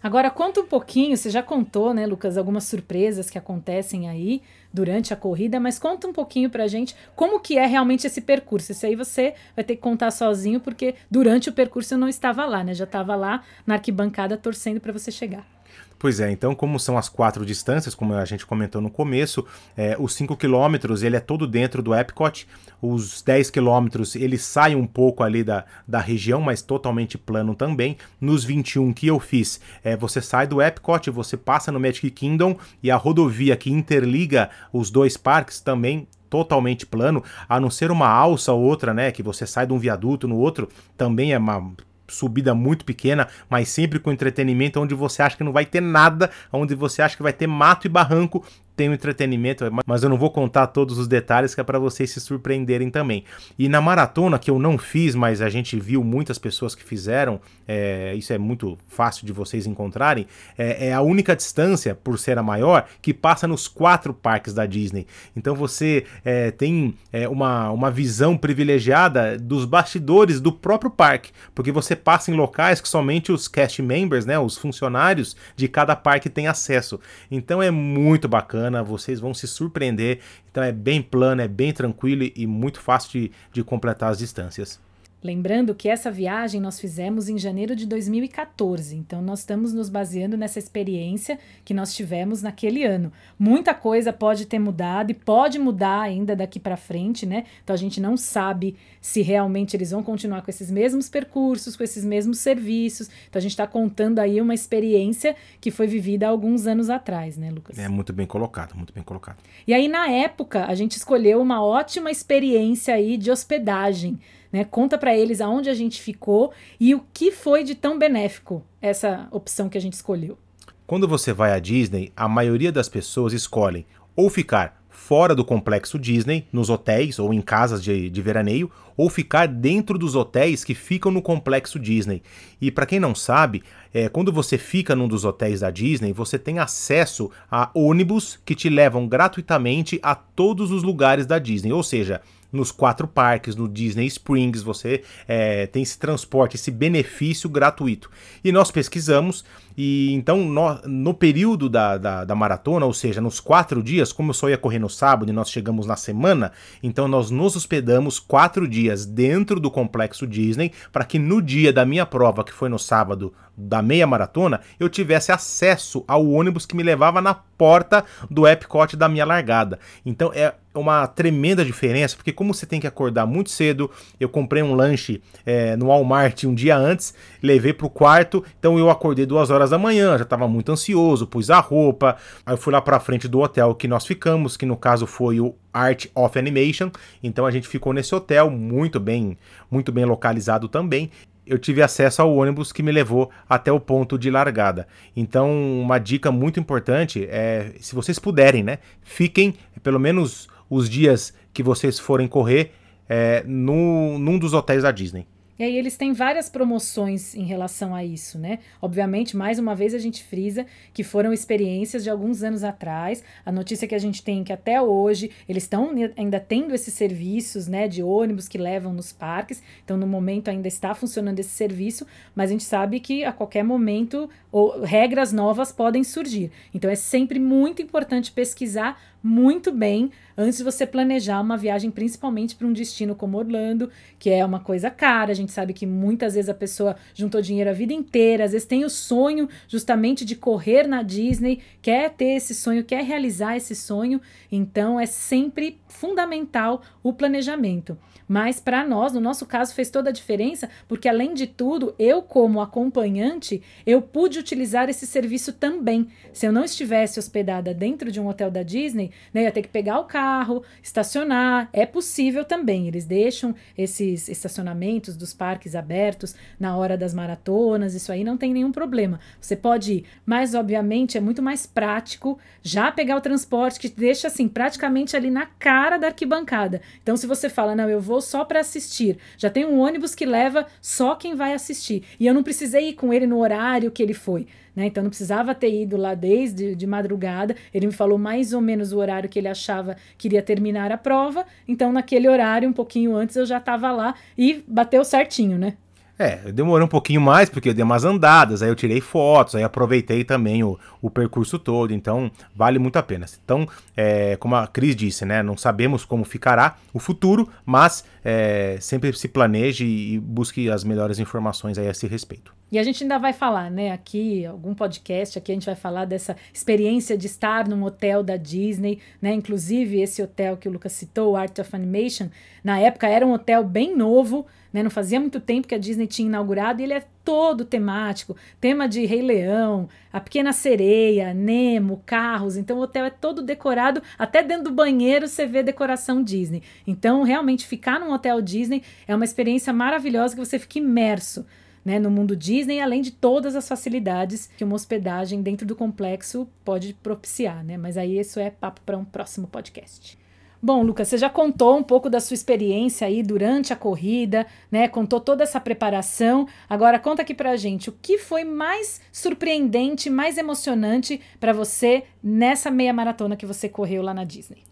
Agora 0.00 0.30
conta 0.30 0.60
um 0.60 0.66
pouquinho, 0.66 1.16
você 1.16 1.28
já 1.28 1.42
contou, 1.42 1.92
né, 1.92 2.06
Lucas, 2.06 2.36
algumas 2.36 2.64
surpresas 2.64 3.28
que 3.28 3.36
acontecem 3.36 4.08
aí 4.08 4.42
durante 4.72 5.12
a 5.12 5.16
corrida, 5.16 5.58
mas 5.58 5.78
conta 5.78 6.06
um 6.06 6.12
pouquinho 6.12 6.50
pra 6.50 6.66
gente 6.66 6.94
como 7.16 7.40
que 7.40 7.58
é 7.58 7.66
realmente 7.66 8.06
esse 8.06 8.20
percurso. 8.20 8.72
Isso 8.72 8.86
aí 8.86 8.94
você 8.94 9.34
vai 9.54 9.64
ter 9.64 9.76
que 9.76 9.82
contar 9.82 10.10
sozinho, 10.10 10.60
porque 10.60 10.94
durante 11.10 11.48
o 11.48 11.52
percurso 11.52 11.94
eu 11.94 11.98
não 11.98 12.08
estava 12.08 12.44
lá, 12.44 12.62
né? 12.62 12.74
Já 12.74 12.84
estava 12.84 13.16
lá 13.16 13.42
na 13.66 13.74
arquibancada 13.74 14.36
torcendo 14.36 14.80
para 14.80 14.92
você 14.92 15.10
chegar. 15.10 15.57
Pois 15.98 16.20
é, 16.20 16.30
então 16.30 16.54
como 16.54 16.78
são 16.78 16.96
as 16.96 17.08
quatro 17.08 17.44
distâncias, 17.44 17.92
como 17.92 18.14
a 18.14 18.24
gente 18.24 18.46
comentou 18.46 18.80
no 18.80 18.88
começo, 18.88 19.44
é, 19.76 19.96
os 19.98 20.14
5 20.14 20.36
quilômetros 20.36 21.02
ele 21.02 21.16
é 21.16 21.20
todo 21.20 21.44
dentro 21.44 21.82
do 21.82 21.92
Epcot, 21.92 22.46
os 22.80 23.20
10 23.20 23.50
quilômetros 23.50 24.14
ele 24.14 24.38
sai 24.38 24.76
um 24.76 24.86
pouco 24.86 25.24
ali 25.24 25.42
da, 25.42 25.64
da 25.88 25.98
região, 25.98 26.40
mas 26.40 26.62
totalmente 26.62 27.18
plano 27.18 27.52
também. 27.52 27.96
Nos 28.20 28.44
21 28.44 28.92
que 28.92 29.08
eu 29.08 29.18
fiz, 29.18 29.60
é, 29.82 29.96
você 29.96 30.22
sai 30.22 30.46
do 30.46 30.62
Epcot, 30.62 31.10
você 31.10 31.36
passa 31.36 31.72
no 31.72 31.80
Magic 31.80 32.08
Kingdom 32.12 32.56
e 32.80 32.92
a 32.92 32.96
rodovia 32.96 33.56
que 33.56 33.72
interliga 33.72 34.50
os 34.72 34.90
dois 34.90 35.16
parques 35.16 35.60
também 35.60 36.06
totalmente 36.30 36.86
plano, 36.86 37.24
a 37.48 37.58
não 37.58 37.70
ser 37.70 37.90
uma 37.90 38.06
alça 38.06 38.52
ou 38.52 38.62
outra, 38.62 38.92
né, 38.92 39.10
que 39.10 39.22
você 39.22 39.46
sai 39.46 39.66
de 39.66 39.72
um 39.72 39.78
viaduto 39.78 40.28
no 40.28 40.36
outro, 40.36 40.68
também 40.96 41.32
é 41.32 41.38
uma 41.38 41.72
subida 42.08 42.54
muito 42.54 42.84
pequena, 42.84 43.28
mas 43.48 43.68
sempre 43.68 43.98
com 43.98 44.10
entretenimento, 44.10 44.80
onde 44.80 44.94
você 44.94 45.22
acha 45.22 45.36
que 45.36 45.44
não 45.44 45.52
vai 45.52 45.66
ter 45.66 45.80
nada, 45.80 46.30
onde 46.52 46.74
você 46.74 47.02
acha 47.02 47.16
que 47.16 47.22
vai 47.22 47.32
ter 47.32 47.46
mato 47.46 47.86
e 47.86 47.90
barranco, 47.90 48.44
tem 48.78 48.88
um 48.88 48.94
entretenimento, 48.94 49.64
mas 49.84 50.04
eu 50.04 50.08
não 50.08 50.16
vou 50.16 50.30
contar 50.30 50.68
todos 50.68 50.98
os 50.98 51.08
detalhes 51.08 51.52
que 51.52 51.60
é 51.60 51.64
para 51.64 51.80
vocês 51.80 52.12
se 52.12 52.20
surpreenderem 52.20 52.90
também. 52.90 53.24
E 53.58 53.68
na 53.68 53.80
maratona, 53.80 54.38
que 54.38 54.48
eu 54.48 54.56
não 54.56 54.78
fiz, 54.78 55.16
mas 55.16 55.42
a 55.42 55.48
gente 55.48 55.78
viu 55.80 56.04
muitas 56.04 56.38
pessoas 56.38 56.76
que 56.76 56.84
fizeram, 56.84 57.40
é, 57.66 58.14
isso 58.14 58.32
é 58.32 58.38
muito 58.38 58.78
fácil 58.86 59.26
de 59.26 59.32
vocês 59.32 59.66
encontrarem, 59.66 60.28
é, 60.56 60.90
é, 60.90 60.92
a 60.92 61.00
única 61.00 61.34
distância, 61.34 61.92
por 61.92 62.20
ser 62.20 62.38
a 62.38 62.42
maior, 62.42 62.86
que 63.02 63.12
passa 63.12 63.48
nos 63.48 63.66
quatro 63.66 64.14
parques 64.14 64.54
da 64.54 64.64
Disney. 64.64 65.08
Então 65.36 65.56
você 65.56 66.04
é, 66.24 66.52
tem 66.52 66.94
é, 67.12 67.28
uma, 67.28 67.72
uma 67.72 67.90
visão 67.90 68.36
privilegiada 68.36 69.36
dos 69.36 69.64
bastidores 69.64 70.40
do 70.40 70.52
próprio 70.52 70.88
parque, 70.88 71.32
porque 71.52 71.72
você 71.72 71.96
passa 71.96 72.30
em 72.30 72.34
locais 72.34 72.80
que 72.80 72.88
somente 72.88 73.32
os 73.32 73.48
cast 73.48 73.82
members, 73.82 74.24
né, 74.24 74.38
os 74.38 74.56
funcionários 74.56 75.36
de 75.56 75.66
cada 75.66 75.96
parque 75.96 76.30
têm 76.30 76.46
acesso. 76.46 77.00
Então 77.28 77.60
é 77.60 77.72
muito 77.72 78.28
bacana 78.28 78.67
bacana, 78.68 78.82
vocês 78.82 79.18
vão 79.18 79.34
se 79.34 79.46
surpreender. 79.46 80.20
Então 80.50 80.62
é 80.62 80.72
bem 80.72 81.02
plano, 81.02 81.40
é 81.40 81.48
bem 81.48 81.72
tranquilo 81.72 82.30
e 82.34 82.46
muito 82.46 82.80
fácil 82.80 83.10
de, 83.10 83.32
de 83.52 83.64
completar 83.64 84.10
as 84.10 84.18
distâncias. 84.18 84.80
Lembrando 85.22 85.74
que 85.74 85.88
essa 85.88 86.12
viagem 86.12 86.60
nós 86.60 86.78
fizemos 86.78 87.28
em 87.28 87.36
janeiro 87.36 87.74
de 87.74 87.86
2014, 87.86 88.94
então 88.94 89.20
nós 89.20 89.40
estamos 89.40 89.72
nos 89.72 89.88
baseando 89.88 90.36
nessa 90.36 90.60
experiência 90.60 91.40
que 91.64 91.74
nós 91.74 91.92
tivemos 91.92 92.40
naquele 92.40 92.84
ano. 92.84 93.12
Muita 93.36 93.74
coisa 93.74 94.12
pode 94.12 94.46
ter 94.46 94.60
mudado 94.60 95.10
e 95.10 95.14
pode 95.14 95.58
mudar 95.58 96.02
ainda 96.02 96.36
daqui 96.36 96.60
para 96.60 96.76
frente, 96.76 97.26
né? 97.26 97.44
Então 97.64 97.74
a 97.74 97.76
gente 97.76 98.00
não 98.00 98.16
sabe 98.16 98.76
se 99.00 99.20
realmente 99.20 99.76
eles 99.76 99.90
vão 99.90 100.04
continuar 100.04 100.42
com 100.42 100.52
esses 100.52 100.70
mesmos 100.70 101.08
percursos, 101.08 101.74
com 101.74 101.82
esses 101.82 102.04
mesmos 102.04 102.38
serviços. 102.38 103.10
Então 103.28 103.40
a 103.40 103.42
gente 103.42 103.52
está 103.52 103.66
contando 103.66 104.20
aí 104.20 104.40
uma 104.40 104.54
experiência 104.54 105.34
que 105.60 105.72
foi 105.72 105.88
vivida 105.88 106.26
há 106.26 106.30
alguns 106.30 106.64
anos 106.64 106.88
atrás, 106.88 107.36
né, 107.36 107.50
Lucas? 107.50 107.76
É 107.76 107.88
muito 107.88 108.12
bem 108.12 108.26
colocado, 108.26 108.76
muito 108.76 108.92
bem 108.92 109.02
colocado. 109.02 109.38
E 109.66 109.74
aí 109.74 109.88
na 109.88 110.08
época 110.08 110.64
a 110.66 110.76
gente 110.76 110.92
escolheu 110.92 111.42
uma 111.42 111.60
ótima 111.60 112.08
experiência 112.08 112.94
aí 112.94 113.16
de 113.16 113.32
hospedagem. 113.32 114.16
Né? 114.52 114.64
Conta 114.64 114.96
para 114.96 115.16
eles 115.16 115.40
aonde 115.40 115.68
a 115.68 115.74
gente 115.74 116.00
ficou 116.00 116.52
e 116.80 116.94
o 116.94 117.04
que 117.12 117.30
foi 117.30 117.64
de 117.64 117.74
tão 117.74 117.98
benéfico 117.98 118.62
essa 118.80 119.28
opção 119.30 119.68
que 119.68 119.78
a 119.78 119.80
gente 119.80 119.94
escolheu. 119.94 120.38
Quando 120.86 121.06
você 121.06 121.32
vai 121.32 121.52
à 121.52 121.58
Disney, 121.58 122.12
a 122.16 122.26
maioria 122.26 122.72
das 122.72 122.88
pessoas 122.88 123.32
escolhem 123.32 123.84
ou 124.16 124.30
ficar 124.30 124.78
fora 124.98 125.34
do 125.34 125.44
complexo 125.44 125.98
Disney, 125.98 126.46
nos 126.52 126.68
hotéis 126.68 127.18
ou 127.18 127.32
em 127.32 127.40
casas 127.40 127.82
de, 127.82 128.10
de 128.10 128.20
veraneio, 128.20 128.70
ou 128.96 129.08
ficar 129.08 129.46
dentro 129.46 129.96
dos 129.96 130.16
hotéis 130.16 130.64
que 130.64 130.74
ficam 130.74 131.12
no 131.12 131.22
complexo 131.22 131.78
Disney. 131.78 132.20
E 132.60 132.70
para 132.70 132.84
quem 132.84 132.98
não 132.98 133.14
sabe, 133.14 133.62
é, 133.94 134.08
quando 134.08 134.32
você 134.32 134.58
fica 134.58 134.96
num 134.96 135.06
dos 135.06 135.24
hotéis 135.24 135.60
da 135.60 135.70
Disney, 135.70 136.12
você 136.12 136.38
tem 136.38 136.58
acesso 136.58 137.30
a 137.50 137.70
ônibus 137.74 138.40
que 138.44 138.54
te 138.54 138.68
levam 138.68 139.06
gratuitamente 139.06 140.00
a 140.02 140.14
todos 140.14 140.72
os 140.72 140.82
lugares 140.82 141.26
da 141.26 141.38
Disney, 141.38 141.72
ou 141.72 141.82
seja, 141.82 142.20
nos 142.52 142.72
quatro 142.72 143.06
parques, 143.06 143.54
no 143.54 143.68
Disney 143.68 144.06
Springs, 144.06 144.62
você 144.62 145.02
é, 145.26 145.66
tem 145.66 145.82
esse 145.82 145.98
transporte, 145.98 146.56
esse 146.56 146.70
benefício 146.70 147.48
gratuito. 147.48 148.10
E 148.42 148.50
nós 148.50 148.70
pesquisamos, 148.70 149.44
e 149.80 150.12
então 150.12 150.38
no, 150.38 150.80
no 150.88 151.14
período 151.14 151.68
da, 151.68 151.96
da, 151.96 152.24
da, 152.24 152.34
maratona, 152.34 152.84
ou 152.84 152.92
seja, 152.92 153.20
nos 153.20 153.38
quatro 153.38 153.80
dias, 153.80 154.12
como 154.12 154.30
eu 154.30 154.34
só 154.34 154.48
ia 154.48 154.58
correr 154.58 154.80
no 154.80 154.90
sábado 154.90 155.30
e 155.30 155.32
nós 155.32 155.48
chegamos 155.48 155.86
na 155.86 155.94
semana, 155.94 156.50
então 156.82 157.06
nós 157.06 157.30
nos 157.30 157.54
hospedamos 157.54 158.18
quatro 158.18 158.66
dias 158.66 159.06
dentro 159.06 159.60
do 159.60 159.70
complexo 159.70 160.26
Disney, 160.26 160.72
para 160.90 161.04
que 161.04 161.16
no 161.16 161.40
dia 161.40 161.72
da 161.72 161.86
minha 161.86 162.04
prova, 162.04 162.42
que 162.42 162.52
foi 162.52 162.68
no 162.68 162.78
sábado 162.78 163.32
da 163.56 163.80
meia 163.80 164.06
maratona, 164.06 164.60
eu 164.80 164.88
tivesse 164.88 165.30
acesso 165.30 166.04
ao 166.08 166.26
ônibus 166.28 166.66
que 166.66 166.76
me 166.76 166.82
levava 166.82 167.20
na 167.20 167.34
porta 167.34 168.04
do 168.30 168.46
Epcot 168.46 168.96
da 168.96 169.08
minha 169.08 169.24
largada. 169.24 169.80
Então 170.06 170.32
é 170.32 170.54
uma 170.72 171.08
tremenda 171.08 171.64
diferença, 171.64 172.14
porque 172.14 172.32
como 172.32 172.54
você 172.54 172.64
tem 172.64 172.78
que 172.78 172.86
acordar 172.86 173.26
muito 173.26 173.50
cedo, 173.50 173.90
eu 174.20 174.28
comprei 174.28 174.62
um 174.62 174.74
lanche 174.74 175.20
é, 175.44 175.76
no 175.76 175.86
Walmart 175.86 176.44
um 176.44 176.54
dia 176.54 176.76
antes, 176.76 177.12
levei 177.42 177.72
para 177.72 177.86
o 177.86 177.90
quarto, 177.90 178.44
então 178.58 178.78
eu 178.78 178.88
acordei 178.88 179.26
duas 179.26 179.50
horas 179.50 179.67
da 179.68 179.78
manhã, 179.78 180.16
já 180.16 180.24
estava 180.24 180.48
muito 180.48 180.72
ansioso, 180.72 181.26
pus 181.26 181.50
a 181.50 181.60
roupa, 181.60 182.16
aí 182.44 182.54
eu 182.54 182.58
fui 182.58 182.72
lá 182.72 182.80
para 182.80 183.00
frente 183.00 183.28
do 183.28 183.40
hotel 183.40 183.74
que 183.74 183.88
nós 183.88 184.06
ficamos, 184.06 184.56
que 184.56 184.66
no 184.66 184.76
caso 184.76 185.06
foi 185.06 185.40
o 185.40 185.54
Art 185.72 186.06
of 186.14 186.38
Animation, 186.38 186.90
então 187.22 187.46
a 187.46 187.50
gente 187.50 187.68
ficou 187.68 187.92
nesse 187.92 188.14
hotel 188.14 188.50
muito 188.50 188.98
bem, 188.98 189.36
muito 189.70 189.92
bem 189.92 190.04
localizado 190.04 190.68
também 190.68 191.10
eu 191.48 191.58
tive 191.58 191.82
acesso 191.82 192.20
ao 192.20 192.36
ônibus 192.36 192.72
que 192.72 192.82
me 192.82 192.92
levou 192.92 193.30
até 193.48 193.72
o 193.72 193.80
ponto 193.80 194.18
de 194.18 194.30
largada. 194.30 194.86
Então, 195.16 195.50
uma 195.80 195.98
dica 195.98 196.30
muito 196.30 196.60
importante 196.60 197.26
é, 197.30 197.72
se 197.80 197.94
vocês 197.94 198.18
puderem, 198.18 198.62
né, 198.62 198.78
fiquem 199.02 199.54
pelo 199.82 199.98
menos 199.98 200.46
os 200.68 200.90
dias 200.90 201.32
que 201.52 201.62
vocês 201.62 201.98
forem 201.98 202.28
correr 202.28 202.72
é, 203.08 203.42
no, 203.46 204.18
num 204.18 204.38
dos 204.38 204.52
hotéis 204.52 204.82
da 204.82 204.90
Disney. 204.90 205.26
E 205.58 205.64
aí 205.64 205.76
eles 205.76 205.96
têm 205.96 206.12
várias 206.12 206.48
promoções 206.48 207.34
em 207.34 207.42
relação 207.42 207.92
a 207.92 208.04
isso, 208.04 208.38
né? 208.38 208.60
Obviamente, 208.80 209.36
mais 209.36 209.58
uma 209.58 209.74
vez 209.74 209.92
a 209.92 209.98
gente 209.98 210.22
frisa 210.22 210.64
que 210.94 211.02
foram 211.02 211.32
experiências 211.32 212.04
de 212.04 212.10
alguns 212.10 212.44
anos 212.44 212.62
atrás. 212.62 213.24
A 213.44 213.50
notícia 213.50 213.88
que 213.88 213.94
a 213.94 213.98
gente 213.98 214.22
tem 214.22 214.42
é 214.42 214.44
que 214.44 214.52
até 214.52 214.80
hoje 214.80 215.32
eles 215.48 215.64
estão 215.64 215.90
ainda 216.16 216.38
tendo 216.38 216.74
esses 216.74 216.94
serviços, 216.94 217.66
né, 217.66 217.88
de 217.88 218.04
ônibus 218.04 218.46
que 218.46 218.56
levam 218.56 218.92
nos 218.92 219.12
parques. 219.12 219.60
Então, 219.84 219.96
no 219.96 220.06
momento 220.06 220.48
ainda 220.48 220.68
está 220.68 220.94
funcionando 220.94 221.40
esse 221.40 221.50
serviço, 221.50 222.06
mas 222.36 222.50
a 222.50 222.52
gente 222.52 222.64
sabe 222.64 223.00
que 223.00 223.24
a 223.24 223.32
qualquer 223.32 223.64
momento 223.64 224.30
ou, 224.52 224.82
regras 224.82 225.32
novas 225.32 225.72
podem 225.72 226.04
surgir. 226.04 226.52
Então, 226.72 226.88
é 226.88 226.94
sempre 226.94 227.40
muito 227.40 227.82
importante 227.82 228.30
pesquisar 228.30 228.96
muito 229.22 229.72
bem 229.72 230.10
antes 230.36 230.58
de 230.58 230.64
você 230.64 230.86
planejar 230.86 231.40
uma 231.40 231.56
viagem, 231.56 231.90
principalmente 231.90 232.54
para 232.54 232.66
um 232.66 232.72
destino 232.72 233.14
como 233.14 233.36
Orlando, 233.36 233.90
que 234.18 234.30
é 234.30 234.44
uma 234.44 234.60
coisa 234.60 234.90
cara. 234.90 235.32
A 235.32 235.34
gente 235.34 235.47
sabe 235.52 235.72
que 235.72 235.86
muitas 235.86 236.34
vezes 236.34 236.48
a 236.48 236.54
pessoa 236.54 236.96
juntou 237.14 237.40
dinheiro 237.40 237.70
a 237.70 237.72
vida 237.72 237.92
inteira, 237.92 238.44
às 238.44 238.52
vezes 238.52 238.66
tem 238.66 238.84
o 238.84 238.90
sonho 238.90 239.48
justamente 239.66 240.24
de 240.24 240.36
correr 240.36 240.86
na 240.86 241.02
Disney, 241.02 241.60
quer 241.80 242.10
ter 242.10 242.36
esse 242.36 242.54
sonho, 242.54 242.84
quer 242.84 243.04
realizar 243.04 243.56
esse 243.56 243.74
sonho. 243.74 244.20
Então 244.50 244.98
é 244.98 245.06
sempre 245.06 245.80
fundamental 245.88 246.82
o 247.02 247.12
planejamento. 247.12 247.96
Mas 248.28 248.60
para 248.60 248.86
nós, 248.86 249.14
no 249.14 249.20
nosso 249.20 249.46
caso, 249.46 249.74
fez 249.74 249.90
toda 249.90 250.10
a 250.10 250.12
diferença, 250.12 250.68
porque 250.86 251.08
além 251.08 251.32
de 251.32 251.46
tudo, 251.46 251.94
eu 251.98 252.20
como 252.20 252.60
acompanhante, 252.60 253.62
eu 253.86 254.02
pude 254.02 254.38
utilizar 254.38 254.90
esse 254.90 255.06
serviço 255.06 255.54
também. 255.54 256.08
Se 256.32 256.46
eu 256.46 256.52
não 256.52 256.64
estivesse 256.64 257.18
hospedada 257.18 257.72
dentro 257.72 258.12
de 258.12 258.20
um 258.20 258.28
hotel 258.28 258.50
da 258.50 258.62
Disney, 258.62 259.10
né, 259.32 259.40
eu 259.40 259.44
ia 259.44 259.52
ter 259.52 259.62
que 259.62 259.68
pegar 259.68 259.98
o 259.98 260.04
carro, 260.04 260.62
estacionar. 260.82 261.70
É 261.72 261.86
possível 261.86 262.44
também. 262.44 262.86
Eles 262.86 263.06
deixam 263.06 263.54
esses 263.76 264.28
estacionamentos 264.28 265.16
dos 265.16 265.32
parques 265.32 265.74
abertos 265.74 266.34
na 266.60 266.76
hora 266.76 266.96
das 266.96 267.14
maratonas, 267.14 267.94
isso 267.94 268.12
aí 268.12 268.22
não 268.22 268.36
tem 268.36 268.52
nenhum 268.52 268.72
problema. 268.72 269.18
Você 269.40 269.56
pode 269.56 269.92
ir, 269.92 270.04
mas 270.26 270.54
obviamente 270.54 271.16
é 271.16 271.20
muito 271.20 271.42
mais 271.42 271.66
prático 271.66 272.38
já 272.62 272.92
pegar 272.92 273.16
o 273.16 273.20
transporte 273.20 273.80
que 273.80 273.88
deixa 273.88 274.26
assim 274.26 274.48
praticamente 274.48 275.16
ali 275.16 275.30
na 275.30 275.46
cara 275.46 275.96
da 275.96 276.08
arquibancada. 276.08 276.82
Então 277.02 277.16
se 277.16 277.26
você 277.26 277.48
fala, 277.48 277.74
não, 277.74 277.88
eu 277.88 278.00
vou 278.00 278.17
vou 278.18 278.20
só 278.20 278.44
para 278.44 278.60
assistir. 278.60 279.16
Já 279.36 279.48
tem 279.48 279.64
um 279.64 279.78
ônibus 279.78 280.14
que 280.14 280.26
leva 280.26 280.66
só 280.82 281.14
quem 281.14 281.34
vai 281.34 281.54
assistir. 281.54 282.02
E 282.18 282.26
eu 282.26 282.34
não 282.34 282.42
precisei 282.42 282.90
ir 282.90 282.94
com 282.94 283.12
ele 283.12 283.26
no 283.26 283.38
horário 283.38 283.90
que 283.90 284.02
ele 284.02 284.14
foi. 284.14 284.46
Né? 284.74 284.86
Então 284.86 285.02
não 285.02 285.10
precisava 285.10 285.54
ter 285.54 285.72
ido 285.72 285.96
lá 285.96 286.14
desde 286.14 286.74
de 286.74 286.86
madrugada. 286.86 287.54
Ele 287.72 287.86
me 287.86 287.92
falou 287.92 288.18
mais 288.18 288.52
ou 288.52 288.60
menos 288.60 288.92
o 288.92 288.98
horário 288.98 289.28
que 289.28 289.38
ele 289.38 289.48
achava 289.48 289.96
que 290.16 290.28
iria 290.28 290.42
terminar 290.42 290.90
a 290.90 290.98
prova. 290.98 291.46
Então, 291.66 291.92
naquele 291.92 292.28
horário, 292.28 292.68
um 292.68 292.72
pouquinho 292.72 293.14
antes, 293.14 293.36
eu 293.36 293.46
já 293.46 293.58
estava 293.58 293.90
lá 293.92 294.14
e 294.36 294.64
bateu 294.66 295.04
certinho, 295.04 295.56
né? 295.56 295.74
É, 296.18 296.40
eu 296.46 296.52
demorei 296.52 296.84
um 296.84 296.88
pouquinho 296.88 297.20
mais, 297.20 297.48
porque 297.48 297.68
eu 297.68 297.74
dei 297.74 297.84
umas 297.84 298.04
andadas, 298.04 298.60
aí 298.60 298.68
eu 298.68 298.74
tirei 298.74 299.00
fotos, 299.00 299.54
aí 299.54 299.62
aproveitei 299.62 300.24
também 300.24 300.64
o, 300.64 300.76
o 301.00 301.08
percurso 301.08 301.58
todo, 301.58 301.94
então 301.94 302.28
vale 302.56 302.78
muito 302.78 302.96
a 302.96 303.02
pena. 303.02 303.24
Então, 303.44 303.68
é, 303.96 304.36
como 304.36 304.56
a 304.56 304.66
Cris 304.66 304.96
disse, 304.96 305.24
né, 305.24 305.44
não 305.44 305.56
sabemos 305.56 306.04
como 306.04 306.24
ficará 306.24 306.76
o 306.92 306.98
futuro, 306.98 307.48
mas 307.64 308.04
é, 308.24 308.78
sempre 308.80 309.12
se 309.12 309.28
planeje 309.28 309.84
e 309.84 310.18
busque 310.18 310.68
as 310.68 310.82
melhores 310.82 311.20
informações 311.20 311.78
aí 311.78 311.86
a 311.86 311.90
esse 311.92 312.08
respeito. 312.08 312.52
E 312.70 312.78
a 312.78 312.82
gente 312.82 313.02
ainda 313.02 313.18
vai 313.18 313.32
falar, 313.32 313.70
né, 313.70 313.92
aqui, 313.92 314.44
algum 314.44 314.74
podcast 314.74 315.38
aqui, 315.38 315.52
a 315.52 315.54
gente 315.54 315.66
vai 315.66 315.76
falar 315.76 316.04
dessa 316.04 316.36
experiência 316.52 317.16
de 317.16 317.26
estar 317.26 317.66
num 317.66 317.84
hotel 317.84 318.22
da 318.22 318.36
Disney, 318.36 318.98
né, 319.22 319.32
inclusive 319.32 320.00
esse 320.00 320.20
hotel 320.20 320.56
que 320.56 320.68
o 320.68 320.72
Lucas 320.72 320.92
citou, 320.92 321.32
o 321.32 321.36
Art 321.36 321.58
of 321.60 321.74
Animation, 321.74 322.28
na 322.62 322.78
época 322.78 323.06
era 323.06 323.24
um 323.24 323.32
hotel 323.32 323.64
bem 323.64 323.96
novo, 323.96 324.46
né? 324.72 324.82
Não 324.82 324.90
fazia 324.90 325.20
muito 325.20 325.40
tempo 325.40 325.68
que 325.68 325.74
a 325.74 325.78
Disney 325.78 326.06
tinha 326.06 326.28
inaugurado 326.28 326.80
e 326.80 326.84
ele 326.84 326.94
é 326.94 327.04
todo 327.24 327.64
temático. 327.64 328.36
Tema 328.60 328.88
de 328.88 329.04
Rei 329.04 329.22
Leão, 329.22 329.88
A 330.12 330.20
Pequena 330.20 330.52
Sereia, 330.52 331.34
Nemo, 331.34 332.02
carros. 332.06 332.56
Então 332.56 332.78
o 332.78 332.82
hotel 332.82 333.04
é 333.04 333.10
todo 333.10 333.42
decorado. 333.42 334.02
Até 334.18 334.42
dentro 334.42 334.64
do 334.64 334.70
banheiro 334.70 335.28
você 335.28 335.46
vê 335.46 335.62
decoração 335.62 336.22
Disney. 336.22 336.62
Então 336.86 337.22
realmente 337.22 337.66
ficar 337.66 338.00
num 338.00 338.12
hotel 338.12 338.40
Disney 338.40 338.82
é 339.06 339.14
uma 339.14 339.24
experiência 339.24 339.72
maravilhosa 339.72 340.34
que 340.34 340.44
você 340.44 340.58
fica 340.58 340.78
imerso. 340.78 341.46
Né, 341.84 341.98
no 341.98 342.10
mundo 342.10 342.36
Disney, 342.36 342.80
além 342.80 343.00
de 343.00 343.10
todas 343.10 343.56
as 343.56 343.66
facilidades 343.66 344.50
que 344.58 344.64
uma 344.64 344.74
hospedagem 344.74 345.40
dentro 345.40 345.66
do 345.66 345.74
complexo 345.74 346.46
pode 346.62 346.92
propiciar, 346.92 347.64
né? 347.64 347.78
Mas 347.78 347.96
aí 347.96 348.18
isso 348.18 348.38
é 348.38 348.50
papo 348.50 348.82
para 348.84 348.98
um 348.98 349.06
próximo 349.06 349.46
podcast. 349.46 350.17
Bom, 350.60 350.82
Lucas, 350.82 351.06
você 351.06 351.16
já 351.16 351.30
contou 351.30 351.78
um 351.78 351.82
pouco 351.84 352.10
da 352.10 352.18
sua 352.18 352.34
experiência 352.34 353.06
aí 353.06 353.22
durante 353.22 353.72
a 353.72 353.76
corrida, 353.76 354.44
né? 354.72 354.88
Contou 354.88 355.20
toda 355.20 355.44
essa 355.44 355.60
preparação. 355.60 356.48
Agora 356.68 356.98
conta 356.98 357.22
aqui 357.22 357.32
pra 357.32 357.56
gente 357.56 357.88
o 357.88 357.92
que 358.02 358.18
foi 358.18 358.42
mais 358.42 359.00
surpreendente, 359.12 360.10
mais 360.10 360.36
emocionante 360.36 361.20
para 361.38 361.52
você 361.52 362.04
nessa 362.20 362.72
meia 362.72 362.92
maratona 362.92 363.36
que 363.36 363.46
você 363.46 363.68
correu 363.68 364.02
lá 364.02 364.12
na 364.12 364.24
Disney. 364.24 364.64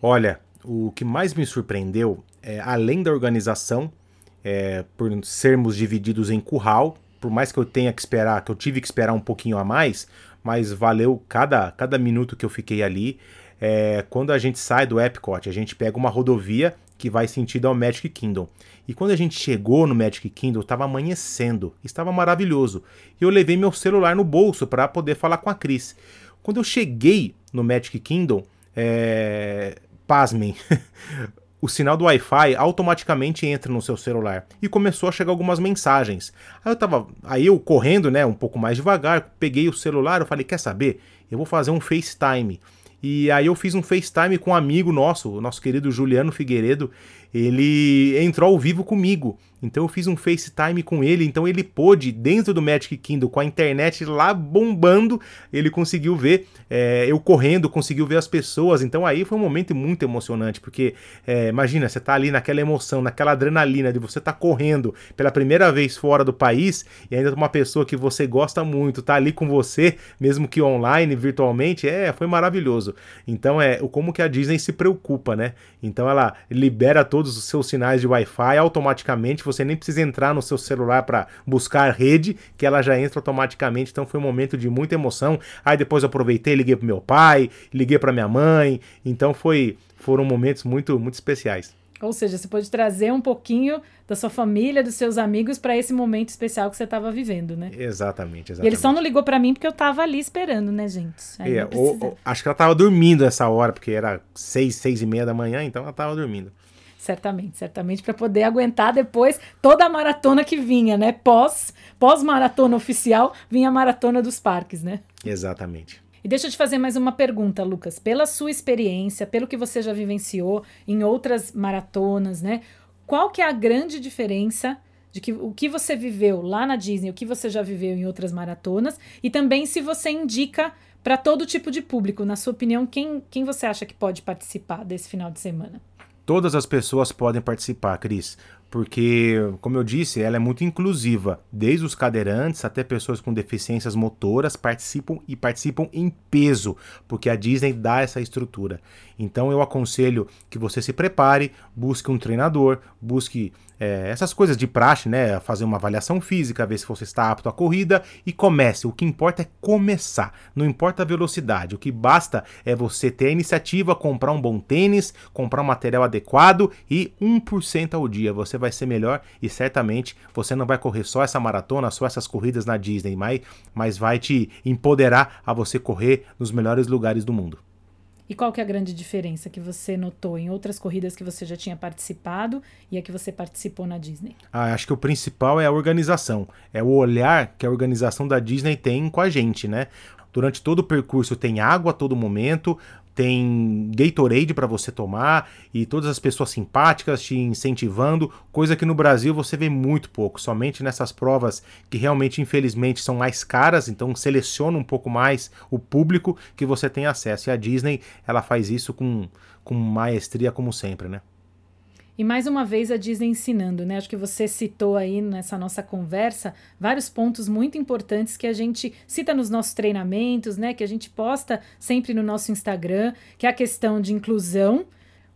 Olha, 0.00 0.38
o 0.64 0.92
que 0.94 1.04
mais 1.04 1.34
me 1.34 1.44
surpreendeu, 1.44 2.22
é, 2.40 2.60
além 2.60 3.02
da 3.02 3.10
organização, 3.10 3.90
é, 4.44 4.84
por 4.96 5.10
sermos 5.24 5.76
divididos 5.76 6.30
em 6.30 6.38
curral, 6.38 6.96
por 7.20 7.30
mais 7.30 7.50
que 7.50 7.58
eu 7.58 7.64
tenha 7.64 7.92
que 7.92 8.00
esperar, 8.00 8.44
que 8.44 8.52
eu 8.52 8.54
tive 8.54 8.80
que 8.80 8.86
esperar 8.86 9.12
um 9.12 9.20
pouquinho 9.20 9.58
a 9.58 9.64
mais, 9.64 10.06
mas 10.44 10.72
valeu 10.72 11.20
cada, 11.28 11.72
cada 11.72 11.98
minuto 11.98 12.36
que 12.36 12.44
eu 12.44 12.50
fiquei 12.50 12.82
ali 12.82 13.18
é, 13.66 14.04
quando 14.10 14.30
a 14.30 14.36
gente 14.36 14.58
sai 14.58 14.86
do 14.86 15.00
Epcot, 15.00 15.48
a 15.48 15.52
gente 15.52 15.74
pega 15.74 15.96
uma 15.96 16.10
rodovia 16.10 16.74
que 16.98 17.08
vai 17.08 17.26
sentido 17.26 17.66
ao 17.66 17.74
Magic 17.74 18.10
Kingdom. 18.10 18.46
E 18.86 18.92
quando 18.92 19.12
a 19.12 19.16
gente 19.16 19.40
chegou 19.40 19.86
no 19.86 19.94
Magic 19.94 20.28
Kingdom, 20.28 20.60
estava 20.60 20.84
amanhecendo, 20.84 21.72
estava 21.82 22.12
maravilhoso. 22.12 22.82
E 23.18 23.24
eu 23.24 23.30
levei 23.30 23.56
meu 23.56 23.72
celular 23.72 24.14
no 24.14 24.22
bolso 24.22 24.66
para 24.66 24.86
poder 24.86 25.14
falar 25.14 25.38
com 25.38 25.48
a 25.48 25.54
Cris. 25.54 25.96
Quando 26.42 26.58
eu 26.58 26.64
cheguei 26.64 27.34
no 27.54 27.64
Magic 27.64 27.98
Kingdom, 28.00 28.44
é... 28.76 29.76
pasmem, 30.06 30.54
o 31.58 31.66
sinal 31.66 31.96
do 31.96 32.04
Wi-Fi 32.04 32.54
automaticamente 32.56 33.46
entra 33.46 33.72
no 33.72 33.80
seu 33.80 33.96
celular 33.96 34.46
e 34.60 34.68
começou 34.68 35.08
a 35.08 35.12
chegar 35.12 35.30
algumas 35.30 35.58
mensagens. 35.58 36.34
Aí 36.62 36.70
eu 36.70 36.76
tava, 36.76 37.06
aí 37.22 37.46
eu 37.46 37.58
correndo, 37.58 38.10
né, 38.10 38.26
um 38.26 38.34
pouco 38.34 38.58
mais 38.58 38.76
devagar, 38.76 39.32
peguei 39.40 39.70
o 39.70 39.72
celular, 39.72 40.20
eu 40.20 40.26
falei, 40.26 40.44
quer 40.44 40.58
saber? 40.58 41.00
Eu 41.30 41.38
vou 41.38 41.46
fazer 41.46 41.70
um 41.70 41.80
FaceTime. 41.80 42.60
E 43.06 43.30
aí 43.30 43.44
eu 43.44 43.54
fiz 43.54 43.74
um 43.74 43.82
FaceTime 43.82 44.38
com 44.38 44.50
um 44.50 44.54
amigo 44.54 44.90
nosso, 44.90 45.30
o 45.30 45.38
nosso 45.38 45.60
querido 45.60 45.92
Juliano 45.92 46.32
Figueiredo. 46.32 46.90
Ele 47.34 48.16
entrou 48.18 48.52
ao 48.52 48.58
vivo 48.58 48.84
comigo. 48.84 49.36
Então 49.64 49.84
eu 49.84 49.88
fiz 49.88 50.06
um 50.06 50.16
FaceTime 50.16 50.82
com 50.82 51.02
ele, 51.02 51.24
então 51.24 51.48
ele 51.48 51.64
pôde, 51.64 52.12
dentro 52.12 52.52
do 52.52 52.60
Magic 52.60 52.96
Kingdom, 52.98 53.28
com 53.28 53.40
a 53.40 53.44
internet 53.44 54.04
lá 54.04 54.34
bombando, 54.34 55.18
ele 55.50 55.70
conseguiu 55.70 56.14
ver 56.14 56.46
é, 56.68 57.06
eu 57.08 57.18
correndo, 57.18 57.68
conseguiu 57.68 58.06
ver 58.06 58.16
as 58.16 58.28
pessoas. 58.28 58.82
Então 58.82 59.06
aí 59.06 59.24
foi 59.24 59.38
um 59.38 59.40
momento 59.40 59.74
muito 59.74 60.02
emocionante, 60.02 60.60
porque 60.60 60.94
é, 61.26 61.48
imagina, 61.48 61.88
você 61.88 61.98
tá 61.98 62.12
ali 62.12 62.30
naquela 62.30 62.60
emoção, 62.60 63.00
naquela 63.00 63.32
adrenalina 63.32 63.92
de 63.92 63.98
você 63.98 64.20
tá 64.20 64.32
correndo 64.32 64.94
pela 65.16 65.30
primeira 65.30 65.72
vez 65.72 65.96
fora 65.96 66.24
do 66.24 66.32
país 66.32 66.84
e 67.10 67.16
ainda 67.16 67.32
uma 67.34 67.48
pessoa 67.48 67.86
que 67.86 67.96
você 67.96 68.26
gosta 68.26 68.62
muito 68.62 69.02
tá 69.02 69.14
ali 69.14 69.32
com 69.32 69.48
você, 69.48 69.96
mesmo 70.20 70.46
que 70.46 70.60
online, 70.60 71.16
virtualmente, 71.16 71.88
é, 71.88 72.12
foi 72.12 72.26
maravilhoso. 72.26 72.94
Então 73.26 73.60
é 73.60 73.78
como 73.78 74.12
que 74.12 74.20
a 74.20 74.28
Disney 74.28 74.58
se 74.58 74.72
preocupa, 74.72 75.34
né? 75.34 75.54
Então 75.82 76.08
ela 76.08 76.34
libera 76.50 77.04
todos 77.24 77.38
os 77.38 77.44
seus 77.44 77.66
sinais 77.66 78.02
de 78.02 78.06
Wi-Fi 78.06 78.58
automaticamente, 78.58 79.42
você 79.42 79.64
nem 79.64 79.74
precisa 79.74 80.02
entrar 80.02 80.34
no 80.34 80.42
seu 80.42 80.58
celular 80.58 81.04
para 81.04 81.26
buscar 81.46 81.90
rede, 81.90 82.36
que 82.54 82.66
ela 82.66 82.82
já 82.82 83.00
entra 83.00 83.18
automaticamente. 83.18 83.90
Então 83.90 84.04
foi 84.04 84.20
um 84.20 84.22
momento 84.22 84.58
de 84.58 84.68
muita 84.68 84.94
emoção. 84.94 85.40
Aí 85.64 85.74
depois 85.74 86.02
eu 86.02 86.08
aproveitei, 86.08 86.54
liguei 86.54 86.76
pro 86.76 86.84
meu 86.84 87.00
pai, 87.00 87.48
liguei 87.72 87.98
para 87.98 88.12
minha 88.12 88.28
mãe. 88.28 88.78
Então 89.02 89.32
foi 89.32 89.78
foram 89.96 90.22
momentos 90.22 90.64
muito 90.64 90.98
muito 90.98 91.14
especiais. 91.14 91.74
Ou 92.02 92.12
seja, 92.12 92.36
você 92.36 92.46
pode 92.46 92.70
trazer 92.70 93.10
um 93.10 93.20
pouquinho 93.20 93.80
da 94.06 94.14
sua 94.14 94.28
família, 94.28 94.82
dos 94.82 94.94
seus 94.94 95.16
amigos 95.16 95.58
para 95.58 95.74
esse 95.74 95.94
momento 95.94 96.28
especial 96.28 96.70
que 96.70 96.76
você 96.76 96.84
estava 96.84 97.10
vivendo, 97.10 97.56
né? 97.56 97.70
Exatamente, 97.72 98.52
exatamente. 98.52 98.60
E 98.60 98.66
ele 98.66 98.76
só 98.76 98.92
não 98.92 99.00
ligou 99.00 99.22
para 99.22 99.38
mim 99.38 99.54
porque 99.54 99.66
eu 99.66 99.70
estava 99.70 100.02
ali 100.02 100.18
esperando, 100.18 100.70
né, 100.70 100.86
gente? 100.88 101.24
É, 101.38 101.66
ou, 101.74 101.96
ou, 101.98 102.18
acho 102.22 102.42
que 102.42 102.48
ela 102.48 102.54
estava 102.54 102.74
dormindo 102.74 103.24
essa 103.24 103.48
hora, 103.48 103.72
porque 103.72 103.92
era 103.92 104.20
seis, 104.34 104.74
seis 104.74 105.00
e 105.00 105.06
meia 105.06 105.24
da 105.24 105.32
manhã, 105.32 105.62
então 105.62 105.80
ela 105.80 105.92
estava 105.92 106.14
dormindo. 106.14 106.52
Certamente, 107.04 107.58
certamente, 107.58 108.02
para 108.02 108.14
poder 108.14 108.44
aguentar 108.44 108.94
depois 108.94 109.38
toda 109.60 109.84
a 109.84 109.90
maratona 109.90 110.42
que 110.42 110.56
vinha, 110.56 110.96
né? 110.96 111.12
Pós, 111.12 111.74
pós 111.98 112.22
maratona 112.22 112.74
oficial, 112.74 113.34
vinha 113.50 113.68
a 113.68 113.72
maratona 113.72 114.22
dos 114.22 114.40
parques, 114.40 114.82
né? 114.82 115.00
Exatamente. 115.22 116.02
E 116.24 116.28
deixa 116.28 116.46
eu 116.46 116.50
te 116.50 116.56
fazer 116.56 116.78
mais 116.78 116.96
uma 116.96 117.12
pergunta, 117.12 117.62
Lucas. 117.62 117.98
Pela 117.98 118.24
sua 118.24 118.50
experiência, 118.50 119.26
pelo 119.26 119.46
que 119.46 119.54
você 119.54 119.82
já 119.82 119.92
vivenciou 119.92 120.64
em 120.88 121.04
outras 121.04 121.52
maratonas, 121.52 122.40
né? 122.40 122.62
Qual 123.06 123.28
que 123.28 123.42
é 123.42 123.46
a 123.46 123.52
grande 123.52 124.00
diferença 124.00 124.78
de 125.12 125.20
que 125.20 125.30
o 125.30 125.52
que 125.52 125.68
você 125.68 125.94
viveu 125.94 126.40
lá 126.40 126.64
na 126.64 126.76
Disney, 126.76 127.10
o 127.10 127.14
que 127.14 127.26
você 127.26 127.50
já 127.50 127.60
viveu 127.60 127.94
em 127.94 128.06
outras 128.06 128.32
maratonas, 128.32 128.98
e 129.22 129.28
também 129.28 129.66
se 129.66 129.82
você 129.82 130.08
indica 130.08 130.72
para 131.02 131.18
todo 131.18 131.44
tipo 131.44 131.70
de 131.70 131.82
público, 131.82 132.24
na 132.24 132.34
sua 132.34 132.54
opinião, 132.54 132.86
quem, 132.86 133.22
quem 133.30 133.44
você 133.44 133.66
acha 133.66 133.84
que 133.84 133.92
pode 133.92 134.22
participar 134.22 134.86
desse 134.86 135.06
final 135.06 135.30
de 135.30 135.38
semana? 135.38 135.82
Todas 136.26 136.54
as 136.54 136.64
pessoas 136.64 137.12
podem 137.12 137.42
participar, 137.42 137.98
Cris 137.98 138.38
porque, 138.74 139.36
como 139.60 139.76
eu 139.76 139.84
disse, 139.84 140.20
ela 140.20 140.34
é 140.34 140.38
muito 140.40 140.64
inclusiva. 140.64 141.40
Desde 141.52 141.86
os 141.86 141.94
cadeirantes 141.94 142.64
até 142.64 142.82
pessoas 142.82 143.20
com 143.20 143.32
deficiências 143.32 143.94
motoras 143.94 144.56
participam 144.56 145.20
e 145.28 145.36
participam 145.36 145.88
em 145.92 146.12
peso, 146.28 146.76
porque 147.06 147.30
a 147.30 147.36
Disney 147.36 147.72
dá 147.72 148.00
essa 148.00 148.20
estrutura. 148.20 148.80
Então 149.16 149.52
eu 149.52 149.62
aconselho 149.62 150.26
que 150.50 150.58
você 150.58 150.82
se 150.82 150.92
prepare, 150.92 151.52
busque 151.76 152.10
um 152.10 152.18
treinador, 152.18 152.80
busque 153.00 153.52
é, 153.78 154.08
essas 154.08 154.32
coisas 154.32 154.56
de 154.56 154.66
praxe, 154.66 155.08
né? 155.08 155.38
Fazer 155.40 155.64
uma 155.64 155.76
avaliação 155.76 156.20
física, 156.20 156.66
ver 156.66 156.78
se 156.78 156.86
você 156.86 157.04
está 157.04 157.30
apto 157.30 157.48
à 157.48 157.52
corrida 157.52 158.02
e 158.24 158.32
comece. 158.32 158.86
O 158.86 158.92
que 158.92 159.04
importa 159.04 159.42
é 159.42 159.48
começar, 159.60 160.32
não 160.54 160.64
importa 160.64 161.02
a 161.02 161.06
velocidade. 161.06 161.74
O 161.74 161.78
que 161.78 161.90
basta 161.90 162.44
é 162.64 162.74
você 162.74 163.10
ter 163.10 163.26
a 163.26 163.30
iniciativa, 163.30 163.94
comprar 163.94 164.32
um 164.32 164.40
bom 164.40 164.58
tênis, 164.58 165.12
comprar 165.32 165.62
um 165.62 165.66
material 165.66 166.02
adequado 166.02 166.70
e 166.90 167.12
1% 167.20 167.94
ao 167.94 168.08
dia. 168.08 168.32
Você 168.32 168.56
vai 168.56 168.63
ser 168.72 168.86
melhor 168.86 169.22
e 169.40 169.48
certamente 169.48 170.16
você 170.32 170.54
não 170.54 170.66
vai 170.66 170.78
correr 170.78 171.04
só 171.04 171.22
essa 171.22 171.40
maratona, 171.40 171.90
só 171.90 172.06
essas 172.06 172.26
corridas 172.26 172.64
na 172.64 172.76
Disney, 172.76 173.16
mas, 173.16 173.40
mas 173.74 173.98
vai 173.98 174.18
te 174.18 174.50
empoderar 174.64 175.40
a 175.44 175.52
você 175.52 175.78
correr 175.78 176.26
nos 176.38 176.50
melhores 176.50 176.86
lugares 176.86 177.24
do 177.24 177.32
mundo. 177.32 177.58
E 178.26 178.34
qual 178.34 178.50
que 178.50 178.60
é 178.60 178.64
a 178.64 178.66
grande 178.66 178.94
diferença 178.94 179.50
que 179.50 179.60
você 179.60 179.98
notou 179.98 180.38
em 180.38 180.48
outras 180.48 180.78
corridas 180.78 181.14
que 181.14 181.22
você 181.22 181.44
já 181.44 181.56
tinha 181.56 181.76
participado 181.76 182.62
e 182.90 182.96
a 182.96 183.02
que 183.02 183.12
você 183.12 183.30
participou 183.30 183.86
na 183.86 183.98
Disney? 183.98 184.34
Ah, 184.50 184.72
acho 184.72 184.86
que 184.86 184.92
o 184.94 184.96
principal 184.96 185.60
é 185.60 185.66
a 185.66 185.70
organização. 185.70 186.48
É 186.72 186.82
o 186.82 186.88
olhar 186.88 187.54
que 187.58 187.66
a 187.66 187.70
organização 187.70 188.26
da 188.26 188.38
Disney 188.38 188.76
tem 188.76 189.10
com 189.10 189.20
a 189.20 189.28
gente, 189.28 189.68
né? 189.68 189.88
Durante 190.32 190.62
todo 190.62 190.78
o 190.78 190.84
percurso 190.84 191.36
tem 191.36 191.60
água 191.60 191.90
a 191.90 191.94
todo 191.94 192.16
momento, 192.16 192.78
tem 193.14 193.90
Gatorade 193.94 194.52
para 194.52 194.66
você 194.66 194.90
tomar 194.90 195.48
e 195.72 195.86
todas 195.86 196.08
as 196.08 196.18
pessoas 196.18 196.50
simpáticas 196.50 197.22
te 197.22 197.36
incentivando, 197.36 198.32
coisa 198.50 198.74
que 198.74 198.84
no 198.84 198.94
Brasil 198.94 199.32
você 199.32 199.56
vê 199.56 199.68
muito 199.68 200.10
pouco, 200.10 200.40
somente 200.40 200.82
nessas 200.82 201.12
provas 201.12 201.62
que 201.88 201.96
realmente, 201.96 202.40
infelizmente, 202.40 203.00
são 203.00 203.16
mais 203.16 203.44
caras, 203.44 203.88
então 203.88 204.14
seleciona 204.14 204.76
um 204.76 204.84
pouco 204.84 205.08
mais 205.08 205.50
o 205.70 205.78
público 205.78 206.36
que 206.56 206.66
você 206.66 206.90
tem 206.90 207.06
acesso. 207.06 207.48
E 207.48 207.52
a 207.52 207.56
Disney, 207.56 208.00
ela 208.26 208.42
faz 208.42 208.70
isso 208.70 208.92
com, 208.92 209.28
com 209.62 209.74
maestria, 209.74 210.50
como 210.50 210.72
sempre, 210.72 211.08
né? 211.08 211.20
E 212.16 212.22
mais 212.22 212.46
uma 212.46 212.64
vez 212.64 212.92
a 212.92 212.96
Disney 212.96 213.26
ensinando, 213.26 213.84
né? 213.84 213.96
Acho 213.96 214.08
que 214.08 214.16
você 214.16 214.46
citou 214.46 214.96
aí 214.96 215.20
nessa 215.20 215.58
nossa 215.58 215.82
conversa 215.82 216.54
vários 216.78 217.08
pontos 217.08 217.48
muito 217.48 217.76
importantes 217.76 218.36
que 218.36 218.46
a 218.46 218.52
gente 218.52 218.94
cita 219.04 219.34
nos 219.34 219.50
nossos 219.50 219.74
treinamentos, 219.74 220.56
né? 220.56 220.72
Que 220.74 220.84
a 220.84 220.88
gente 220.88 221.10
posta 221.10 221.60
sempre 221.76 222.14
no 222.14 222.22
nosso 222.22 222.52
Instagram, 222.52 223.14
que 223.36 223.48
é 223.48 223.50
a 223.50 223.52
questão 223.52 224.00
de 224.00 224.12
inclusão, 224.12 224.86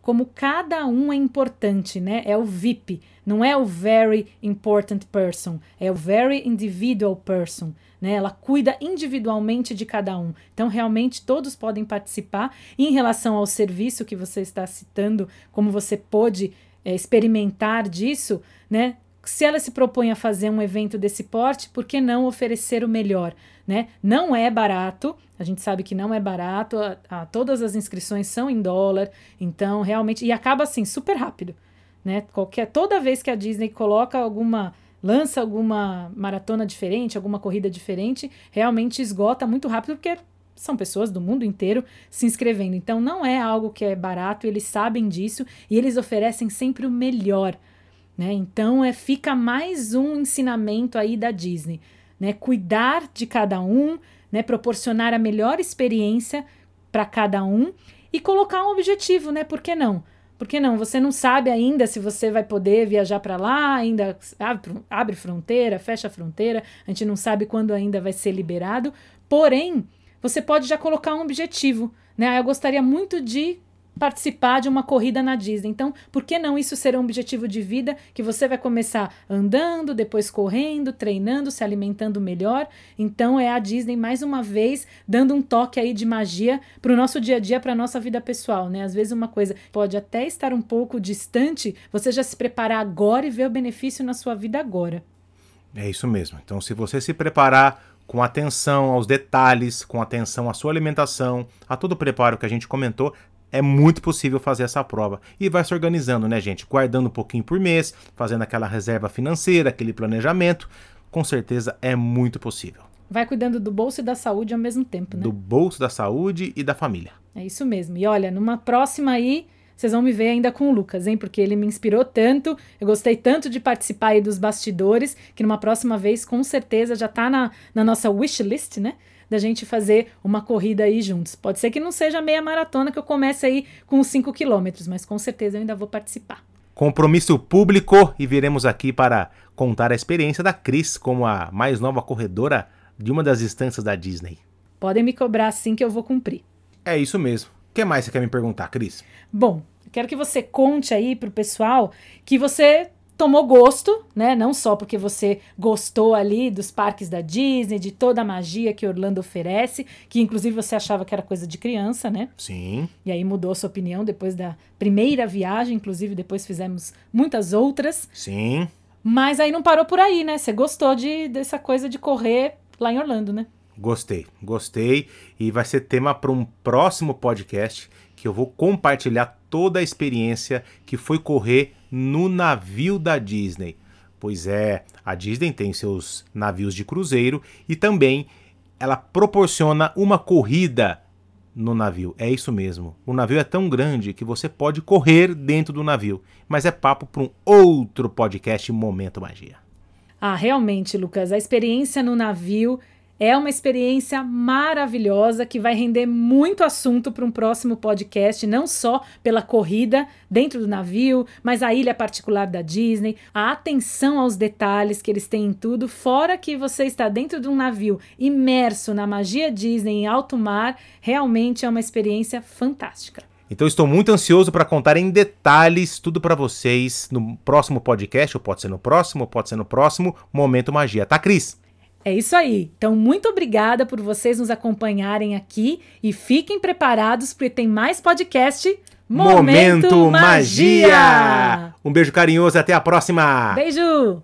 como 0.01 0.25
cada 0.25 0.87
um 0.87 1.13
é 1.13 1.17
importante, 1.17 2.01
né? 2.01 2.23
É 2.25 2.37
o 2.37 2.45
VIP, 2.45 3.01
não 3.27 3.45
é 3.45 3.57
o 3.57 3.65
very 3.65 4.29
important 4.41 5.05
person, 5.11 5.59
é 5.81 5.91
o 5.91 5.95
very 5.95 6.47
individual 6.49 7.17
person, 7.17 7.75
né? 8.01 8.13
Ela 8.13 8.31
cuida 8.31 8.77
individualmente 8.81 9.75
de 9.75 9.85
cada 9.85 10.17
um. 10.17 10.33
Então, 10.55 10.69
realmente 10.69 11.27
todos 11.27 11.57
podem 11.57 11.85
participar. 11.85 12.57
E 12.79 12.87
em 12.87 12.93
relação 12.93 13.35
ao 13.35 13.45
serviço 13.47 14.05
que 14.05 14.15
você 14.15 14.41
está 14.41 14.65
citando, 14.65 15.29
como 15.51 15.73
você 15.73 15.97
pôde 15.97 16.53
é, 16.89 16.95
experimentar 16.95 17.87
disso, 17.87 18.41
né? 18.71 18.97
Se 19.23 19.45
ela 19.45 19.59
se 19.59 19.73
propõe 19.73 20.11
a 20.11 20.17
fazer 20.17 20.49
um 20.49 20.63
evento 20.63 20.97
desse 20.97 21.25
porte, 21.25 21.69
por 21.69 21.85
que 21.85 22.01
não 22.01 22.25
oferecer 22.25 22.83
o 22.83 22.89
melhor? 22.89 23.35
Né? 23.67 23.89
Não 24.03 24.35
é 24.35 24.51
barato, 24.51 25.15
a 25.39 25.45
gente 25.45 25.61
sabe 25.61 25.83
que 25.83 25.95
não 25.95 26.15
é 26.15 26.19
barato, 26.19 26.79
a, 26.79 26.97
a, 27.11 27.27
todas 27.27 27.61
as 27.61 27.75
inscrições 27.75 28.27
são 28.27 28.49
em 28.49 28.63
dólar, 28.63 29.11
então 29.39 29.83
realmente. 29.83 30.25
E 30.25 30.33
acaba 30.33 30.65
assim, 30.65 30.87
super 30.87 31.15
rápido. 31.15 31.55
Né? 32.03 32.23
Qualquer, 32.33 32.69
toda 32.69 32.99
vez 33.01 33.23
que 33.23 33.31
a 33.31 33.35
Disney 33.35 33.69
coloca 33.69 34.17
alguma. 34.17 34.73
lança 35.03 35.43
alguma 35.43 36.11
maratona 36.17 36.65
diferente, 36.65 37.19
alguma 37.19 37.39
corrida 37.39 37.69
diferente, 37.69 38.31
realmente 38.51 39.03
esgota 39.03 39.47
muito 39.47 39.69
rápido, 39.69 39.97
porque 39.97 40.17
são 40.59 40.77
pessoas 40.77 41.11
do 41.11 41.21
mundo 41.21 41.45
inteiro 41.45 41.85
se 42.11 42.27
inscrevendo. 42.27 42.75
Então 42.75 43.01
não 43.01 43.25
é 43.25 43.41
algo 43.41 43.71
que 43.71 43.85
é 43.85 43.95
barato, 43.95 44.47
eles 44.47 44.65
sabem 44.65 45.09
disso 45.09 45.47
e 45.71 45.79
eles 45.79 45.97
oferecem 45.97 46.51
sempre 46.51 46.87
o 46.87 46.91
melhor. 46.91 47.57
Né? 48.17 48.33
Então 48.33 48.85
é, 48.85 48.93
fica 48.93 49.35
mais 49.35 49.95
um 49.95 50.21
ensinamento 50.21 50.99
aí 50.99 51.17
da 51.17 51.31
Disney. 51.31 51.81
Né? 52.19 52.33
Cuidar 52.33 53.09
de 53.15 53.27
cada 53.27 53.61
um, 53.61 53.99
né? 54.31 54.43
proporcionar 54.43 55.15
a 55.15 55.19
melhor 55.19 55.61
experiência 55.61 56.45
para 56.91 57.05
cada 57.05 57.45
um 57.45 57.73
e 58.13 58.19
colocar 58.19 58.65
um 58.67 58.73
objetivo, 58.73 59.31
né? 59.31 59.45
Por 59.45 59.61
que 59.61 59.75
não? 59.75 60.03
Por 60.39 60.47
que 60.47 60.61
não? 60.61 60.79
Você 60.79 61.01
não 61.01 61.11
sabe 61.11 61.51
ainda 61.51 61.87
se 61.87 61.99
você 61.99 62.31
vai 62.31 62.45
poder 62.45 62.87
viajar 62.87 63.19
para 63.21 63.37
lá, 63.37 63.75
ainda 63.75 64.17
abre, 64.39 64.73
abre 64.89 65.17
fronteira, 65.17 65.79
fecha 65.79 66.09
fronteira, 66.09 66.63
a 66.87 66.91
gente 66.91 67.05
não 67.05 67.17
sabe 67.17 67.45
quando 67.45 67.73
ainda 67.73 68.01
vai 68.01 68.13
ser 68.13 68.31
liberado. 68.31 68.93
Porém, 69.29 69.87
você 70.23 70.41
pode 70.43 70.67
já 70.67 70.79
colocar 70.79 71.15
um 71.15 71.21
objetivo, 71.23 71.93
né? 72.17 72.29
Ah, 72.29 72.37
eu 72.37 72.45
gostaria 72.45 72.83
muito 72.83 73.21
de 73.21 73.59
participar 73.99 74.61
de 74.61 74.69
uma 74.69 74.83
corrida 74.83 75.23
na 75.23 75.35
Disney. 75.35 75.71
Então, 75.71 75.93
por 76.13 76.23
que 76.23 76.39
não 76.39 76.57
isso 76.57 76.77
ser 76.77 76.97
um 76.97 77.01
objetivo 77.01 77.49
de 77.49 77.61
vida 77.61 77.97
que 78.15 78.23
você 78.23 78.47
vai 78.47 78.57
começar 78.57 79.13
andando, 79.29 79.95
depois 79.95 80.31
correndo, 80.31 80.93
treinando, 80.93 81.51
se 81.51 81.65
alimentando 81.65 82.21
melhor? 82.21 82.69
Então, 82.99 83.39
é 83.39 83.51
a 83.51 83.59
Disney 83.59 83.97
mais 83.97 84.23
uma 84.23 84.43
vez 84.43 84.87
dando 85.07 85.35
um 85.35 85.43
toque 85.43 85.81
aí 85.81 85.93
de 85.93 86.07
magia 86.07 86.61
para 86.81 86.93
o 86.93 86.97
nosso 86.97 87.21
dia 87.21 87.37
a 87.37 87.41
dia, 87.41 87.61
para 87.61 87.75
nossa 87.75 87.99
vida 87.99 88.21
pessoal, 88.21 88.69
né? 88.69 88.85
Às 88.85 88.95
vezes 88.95 89.13
uma 89.13 89.29
coisa 89.29 89.57
pode 89.73 89.97
até 89.97 90.27
estar 90.27 90.53
um 90.53 90.63
pouco 90.63 91.01
distante, 91.01 91.75
você 91.93 92.13
já 92.13 92.23
se 92.23 92.37
preparar 92.37 92.81
agora 92.81 93.27
e 93.27 93.31
ver 93.31 93.47
o 93.47 93.51
benefício 93.51 94.05
na 94.05 94.15
sua 94.15 94.35
vida 94.35 94.61
agora. 94.61 95.03
É 95.75 95.89
isso 95.89 96.07
mesmo. 96.07 96.39
Então, 96.43 96.61
se 96.61 96.73
você 96.73 97.01
se 97.01 97.13
preparar 97.13 97.98
com 98.09 98.23
atenção 98.23 98.87
aos 98.87 99.07
detalhes, 99.07 99.85
com 99.85 100.01
atenção 100.01 100.49
à 100.49 100.55
sua 100.55 100.73
alimentação, 100.73 101.47
a 101.69 101.77
todo 101.77 101.93
o 101.93 101.97
preparo 101.97 102.39
que 102.39 102.47
a 102.47 102.49
gente 102.49 102.67
comentou, 102.67 103.13
é 103.53 103.61
muito 103.61 104.01
possível 104.01 104.41
fazer 104.41 104.63
essa 104.63 104.83
prova. 104.83 105.21
E 105.39 105.49
vai 105.51 105.63
se 105.63 105.75
organizando, 105.75 106.27
né, 106.27 106.41
gente? 106.41 106.67
Guardando 106.69 107.07
um 107.07 107.11
pouquinho 107.11 107.45
por 107.45 107.61
mês, 107.61 107.95
fazendo 108.17 108.43
aquela 108.43 108.67
reserva 108.67 109.11
financeira, 109.11 109.69
aquele 109.69 109.93
planejamento. 109.93 110.71
Com 111.11 111.23
certeza 111.23 111.77
é 111.83 111.95
muito 111.95 112.41
possível. 112.41 112.83
Vai 113.11 113.27
cuidando 113.27 113.61
do 113.61 113.71
bolso 113.71 114.01
e 114.01 114.05
da 114.05 114.15
saúde 114.15 114.55
ao 114.55 114.61
mesmo 114.61 114.87
tempo, 114.87 115.17
né? 115.17 115.23
Do 115.23 115.33
bolso, 115.33 115.79
da 115.79 115.91
saúde 115.91 116.53
e 116.57 116.63
da 116.63 116.75
família. 116.75 117.13
É 117.35 117.45
isso 117.45 117.65
mesmo. 117.67 117.99
E 117.99 118.07
olha, 118.07 118.31
numa 118.31 118.57
próxima 118.57 119.13
aí, 119.13 119.47
vocês 119.79 119.93
vão 119.93 120.03
me 120.03 120.11
ver 120.11 120.31
ainda 120.31 120.51
com 120.51 120.71
o 120.71 120.73
Lucas, 120.73 121.07
hein? 121.07 121.17
Porque 121.17 121.41
ele 121.41 121.55
me 121.55 121.65
inspirou 121.65 122.05
tanto, 122.05 122.59
eu 122.81 122.87
gostei 122.87 123.17
tanto 123.17 123.49
de 123.49 123.61
participar 123.61 124.09
aí 124.09 124.21
dos 124.21 124.37
bastidores, 124.37 125.17
que 125.37 125.43
numa 125.45 125.57
próxima 125.57 125.97
vez, 125.97 126.25
com 126.25 126.43
certeza, 126.43 126.97
já 126.97 127.07
tá 127.07 127.31
na, 127.31 127.53
na 127.73 127.85
nossa 127.85 128.11
wishlist, 128.11 128.79
né? 128.79 128.95
Da 129.31 129.39
gente 129.39 129.65
fazer 129.65 130.09
uma 130.25 130.43
corrida 130.43 130.83
aí 130.83 131.01
juntos. 131.01 131.37
Pode 131.37 131.61
ser 131.61 131.71
que 131.71 131.79
não 131.79 131.93
seja 131.93 132.21
meia 132.21 132.43
maratona 132.43 132.91
que 132.91 132.99
eu 132.99 133.05
comece 133.05 133.47
aí 133.47 133.67
com 133.87 134.01
os 134.01 134.09
5 134.09 134.33
quilômetros, 134.33 134.89
mas 134.89 135.05
com 135.05 135.17
certeza 135.17 135.57
eu 135.57 135.61
ainda 135.61 135.77
vou 135.77 135.87
participar. 135.87 136.45
Compromisso 136.75 137.39
público 137.39 138.13
e 138.19 138.27
viremos 138.27 138.67
aqui 138.67 138.93
para 138.93 139.31
contar 139.55 139.93
a 139.93 139.95
experiência 139.95 140.43
da 140.43 140.53
Cris 140.53 140.99
como 140.99 141.25
a 141.25 141.51
mais 141.53 141.79
nova 141.79 142.03
corredora 142.03 142.67
de 142.99 143.13
uma 143.13 143.23
das 143.23 143.43
instâncias 143.43 143.85
da 143.85 143.95
Disney. 143.95 144.39
Podem 144.81 145.05
me 145.05 145.13
cobrar 145.13 145.47
assim 145.47 145.77
que 145.77 145.85
eu 145.85 145.91
vou 145.91 146.03
cumprir. 146.03 146.43
É 146.85 146.99
isso 146.99 147.17
mesmo 147.17 147.58
que 147.75 147.85
mais 147.85 148.05
você 148.05 148.11
quer 148.11 148.21
me 148.21 148.29
perguntar, 148.29 148.69
Cris? 148.69 149.05
Bom, 149.33 149.63
quero 149.93 150.09
que 150.09 150.17
você 150.17 150.43
conte 150.43 150.93
aí 150.95 151.15
pro 151.15 151.31
pessoal 151.31 151.93
que 152.25 152.39
você 152.39 152.91
tomou 153.19 153.45
gosto, 153.45 154.05
né? 154.15 154.37
Não 154.37 154.55
só 154.55 154.77
porque 154.77 154.97
você 154.97 155.41
gostou 155.59 156.15
ali 156.15 156.51
dos 156.51 156.71
parques 156.71 157.09
da 157.09 157.21
Disney, 157.21 157.79
de 157.79 157.91
toda 157.91 158.21
a 158.23 158.25
magia 158.25 158.73
que 158.73 158.87
Orlando 158.87 159.19
oferece, 159.19 159.85
que 160.09 160.21
inclusive 160.21 160.55
você 160.55 160.77
achava 160.77 161.05
que 161.05 161.13
era 161.13 161.23
coisa 161.23 161.45
de 161.45 161.59
criança, 161.59 162.09
né? 162.09 162.29
Sim. 162.39 162.89
E 163.05 163.11
aí 163.11 163.25
mudou 163.25 163.55
sua 163.57 163.69
opinião 163.69 164.05
depois 164.05 164.37
da 164.37 164.57
primeira 164.79 165.27
viagem, 165.27 165.75
inclusive 165.75 166.15
depois 166.15 166.47
fizemos 166.47 166.95
muitas 167.13 167.53
outras. 167.53 168.09
Sim. 168.15 168.69
Mas 169.03 169.41
aí 169.41 169.51
não 169.51 169.63
parou 169.63 169.85
por 169.85 169.99
aí, 169.99 170.23
né? 170.23 170.39
Você 170.39 170.53
gostou 170.53 170.95
de 170.95 171.27
dessa 171.27 171.59
coisa 171.59 171.89
de 171.89 171.99
correr 171.99 172.55
lá 172.79 172.93
em 172.93 172.99
Orlando, 172.99 173.33
né? 173.33 173.47
Gostei, 173.79 174.27
gostei. 174.43 175.07
E 175.39 175.51
vai 175.53 175.65
ser 175.65 175.83
tema 175.83 176.13
para 176.13 176.33
um 176.33 176.45
próximo 176.45 177.15
podcast 177.15 177.89
que 178.17 178.27
eu 178.27 178.33
vou 178.33 178.47
compartilhar 178.47 179.39
toda 179.49 179.79
a 179.79 179.83
experiência 179.83 180.65
que 180.85 180.97
foi 180.97 181.19
correr 181.19 181.75
no 181.91 182.29
navio 182.29 182.99
da 182.99 183.19
Disney. 183.19 183.77
Pois 184.19 184.49
é, 184.49 184.85
a 185.05 185.15
Disney 185.15 185.53
tem 185.53 185.73
seus 185.73 186.25
navios 186.35 186.75
de 186.75 186.85
cruzeiro 186.85 187.41
e 187.69 187.77
também 187.77 188.27
ela 188.81 188.97
proporciona 188.97 189.93
uma 189.95 190.19
corrida 190.19 191.01
no 191.55 191.73
navio. 191.73 192.15
É 192.19 192.29
isso 192.29 192.51
mesmo. 192.51 192.97
O 193.07 193.13
navio 193.13 193.39
é 193.39 193.45
tão 193.45 193.69
grande 193.69 194.13
que 194.13 194.25
você 194.25 194.49
pode 194.49 194.83
correr 194.83 195.35
dentro 195.35 195.73
do 195.73 195.85
navio. 195.85 196.21
Mas 196.49 196.65
é 196.65 196.71
papo 196.73 197.07
para 197.07 197.23
um 197.23 197.31
outro 197.45 198.09
podcast 198.09 198.71
Momento 198.73 199.21
Magia. 199.21 199.57
Ah, 200.21 200.35
realmente, 200.35 200.99
Lucas, 200.99 201.31
a 201.31 201.39
experiência 201.39 202.03
no 202.03 202.17
navio 202.17 202.81
É 203.21 203.37
uma 203.37 203.49
experiência 203.49 204.23
maravilhosa 204.23 205.45
que 205.45 205.59
vai 205.59 205.75
render 205.75 206.07
muito 206.07 206.63
assunto 206.63 207.11
para 207.11 207.25
um 207.25 207.33
próximo 207.33 207.77
podcast, 207.77 208.47
não 208.47 208.65
só 208.65 209.03
pela 209.25 209.43
corrida 209.43 210.07
dentro 210.31 210.61
do 210.61 210.69
navio, 210.69 211.27
mas 211.43 211.61
a 211.61 211.75
ilha 211.75 211.93
particular 211.93 212.47
da 212.47 212.63
Disney, 212.63 213.17
a 213.35 213.51
atenção 213.51 214.21
aos 214.21 214.37
detalhes 214.37 215.03
que 215.03 215.11
eles 215.11 215.27
têm 215.27 215.47
em 215.47 215.53
tudo, 215.53 215.89
fora 215.89 216.39
que 216.39 216.57
você 216.57 216.85
está 216.85 217.09
dentro 217.09 217.41
de 217.41 217.49
um 217.49 217.57
navio 217.57 217.99
imerso 218.17 218.95
na 218.95 219.05
magia 219.05 219.51
Disney 219.51 220.03
em 220.03 220.07
alto 220.07 220.39
mar, 220.39 220.79
realmente 221.01 221.67
é 221.67 221.69
uma 221.69 221.81
experiência 221.81 222.41
fantástica. 222.41 223.25
Então 223.51 223.67
estou 223.67 223.87
muito 223.87 224.13
ansioso 224.13 224.53
para 224.53 224.65
contar 224.65 224.97
em 224.97 225.11
detalhes 225.11 225.99
tudo 225.99 226.21
para 226.21 226.37
vocês 226.37 227.09
no 227.11 227.37
próximo 227.39 227.81
podcast, 227.81 228.37
ou 228.37 228.41
pode 228.41 228.61
ser 228.61 228.69
no 228.69 228.79
próximo, 228.79 229.27
pode 229.27 229.49
ser 229.49 229.57
no 229.57 229.65
próximo 229.65 230.15
Momento 230.33 230.73
Magia, 230.73 231.05
tá, 231.05 231.19
Cris? 231.19 231.58
É 232.05 232.13
isso 232.13 232.35
aí. 232.35 232.71
Então, 232.79 232.95
muito 232.95 233.29
obrigada 233.29 233.85
por 233.85 234.01
vocês 234.01 234.39
nos 234.39 234.51
acompanharem 234.51 235.37
aqui 235.37 235.81
e 236.03 236.13
fiquem 236.13 236.59
preparados 236.59 237.33
porque 237.33 237.51
tem 237.51 237.69
mais 237.69 238.01
podcast 238.01 238.79
Momento, 239.09 239.91
Momento 239.91 240.11
Magia. 240.11 240.89
Magia! 240.89 241.75
Um 241.85 241.93
beijo 241.93 242.13
carinhoso 242.13 242.59
e 242.59 242.61
até 242.61 242.75
a 242.75 242.81
próxima. 242.81 243.53
Beijo. 243.55 244.23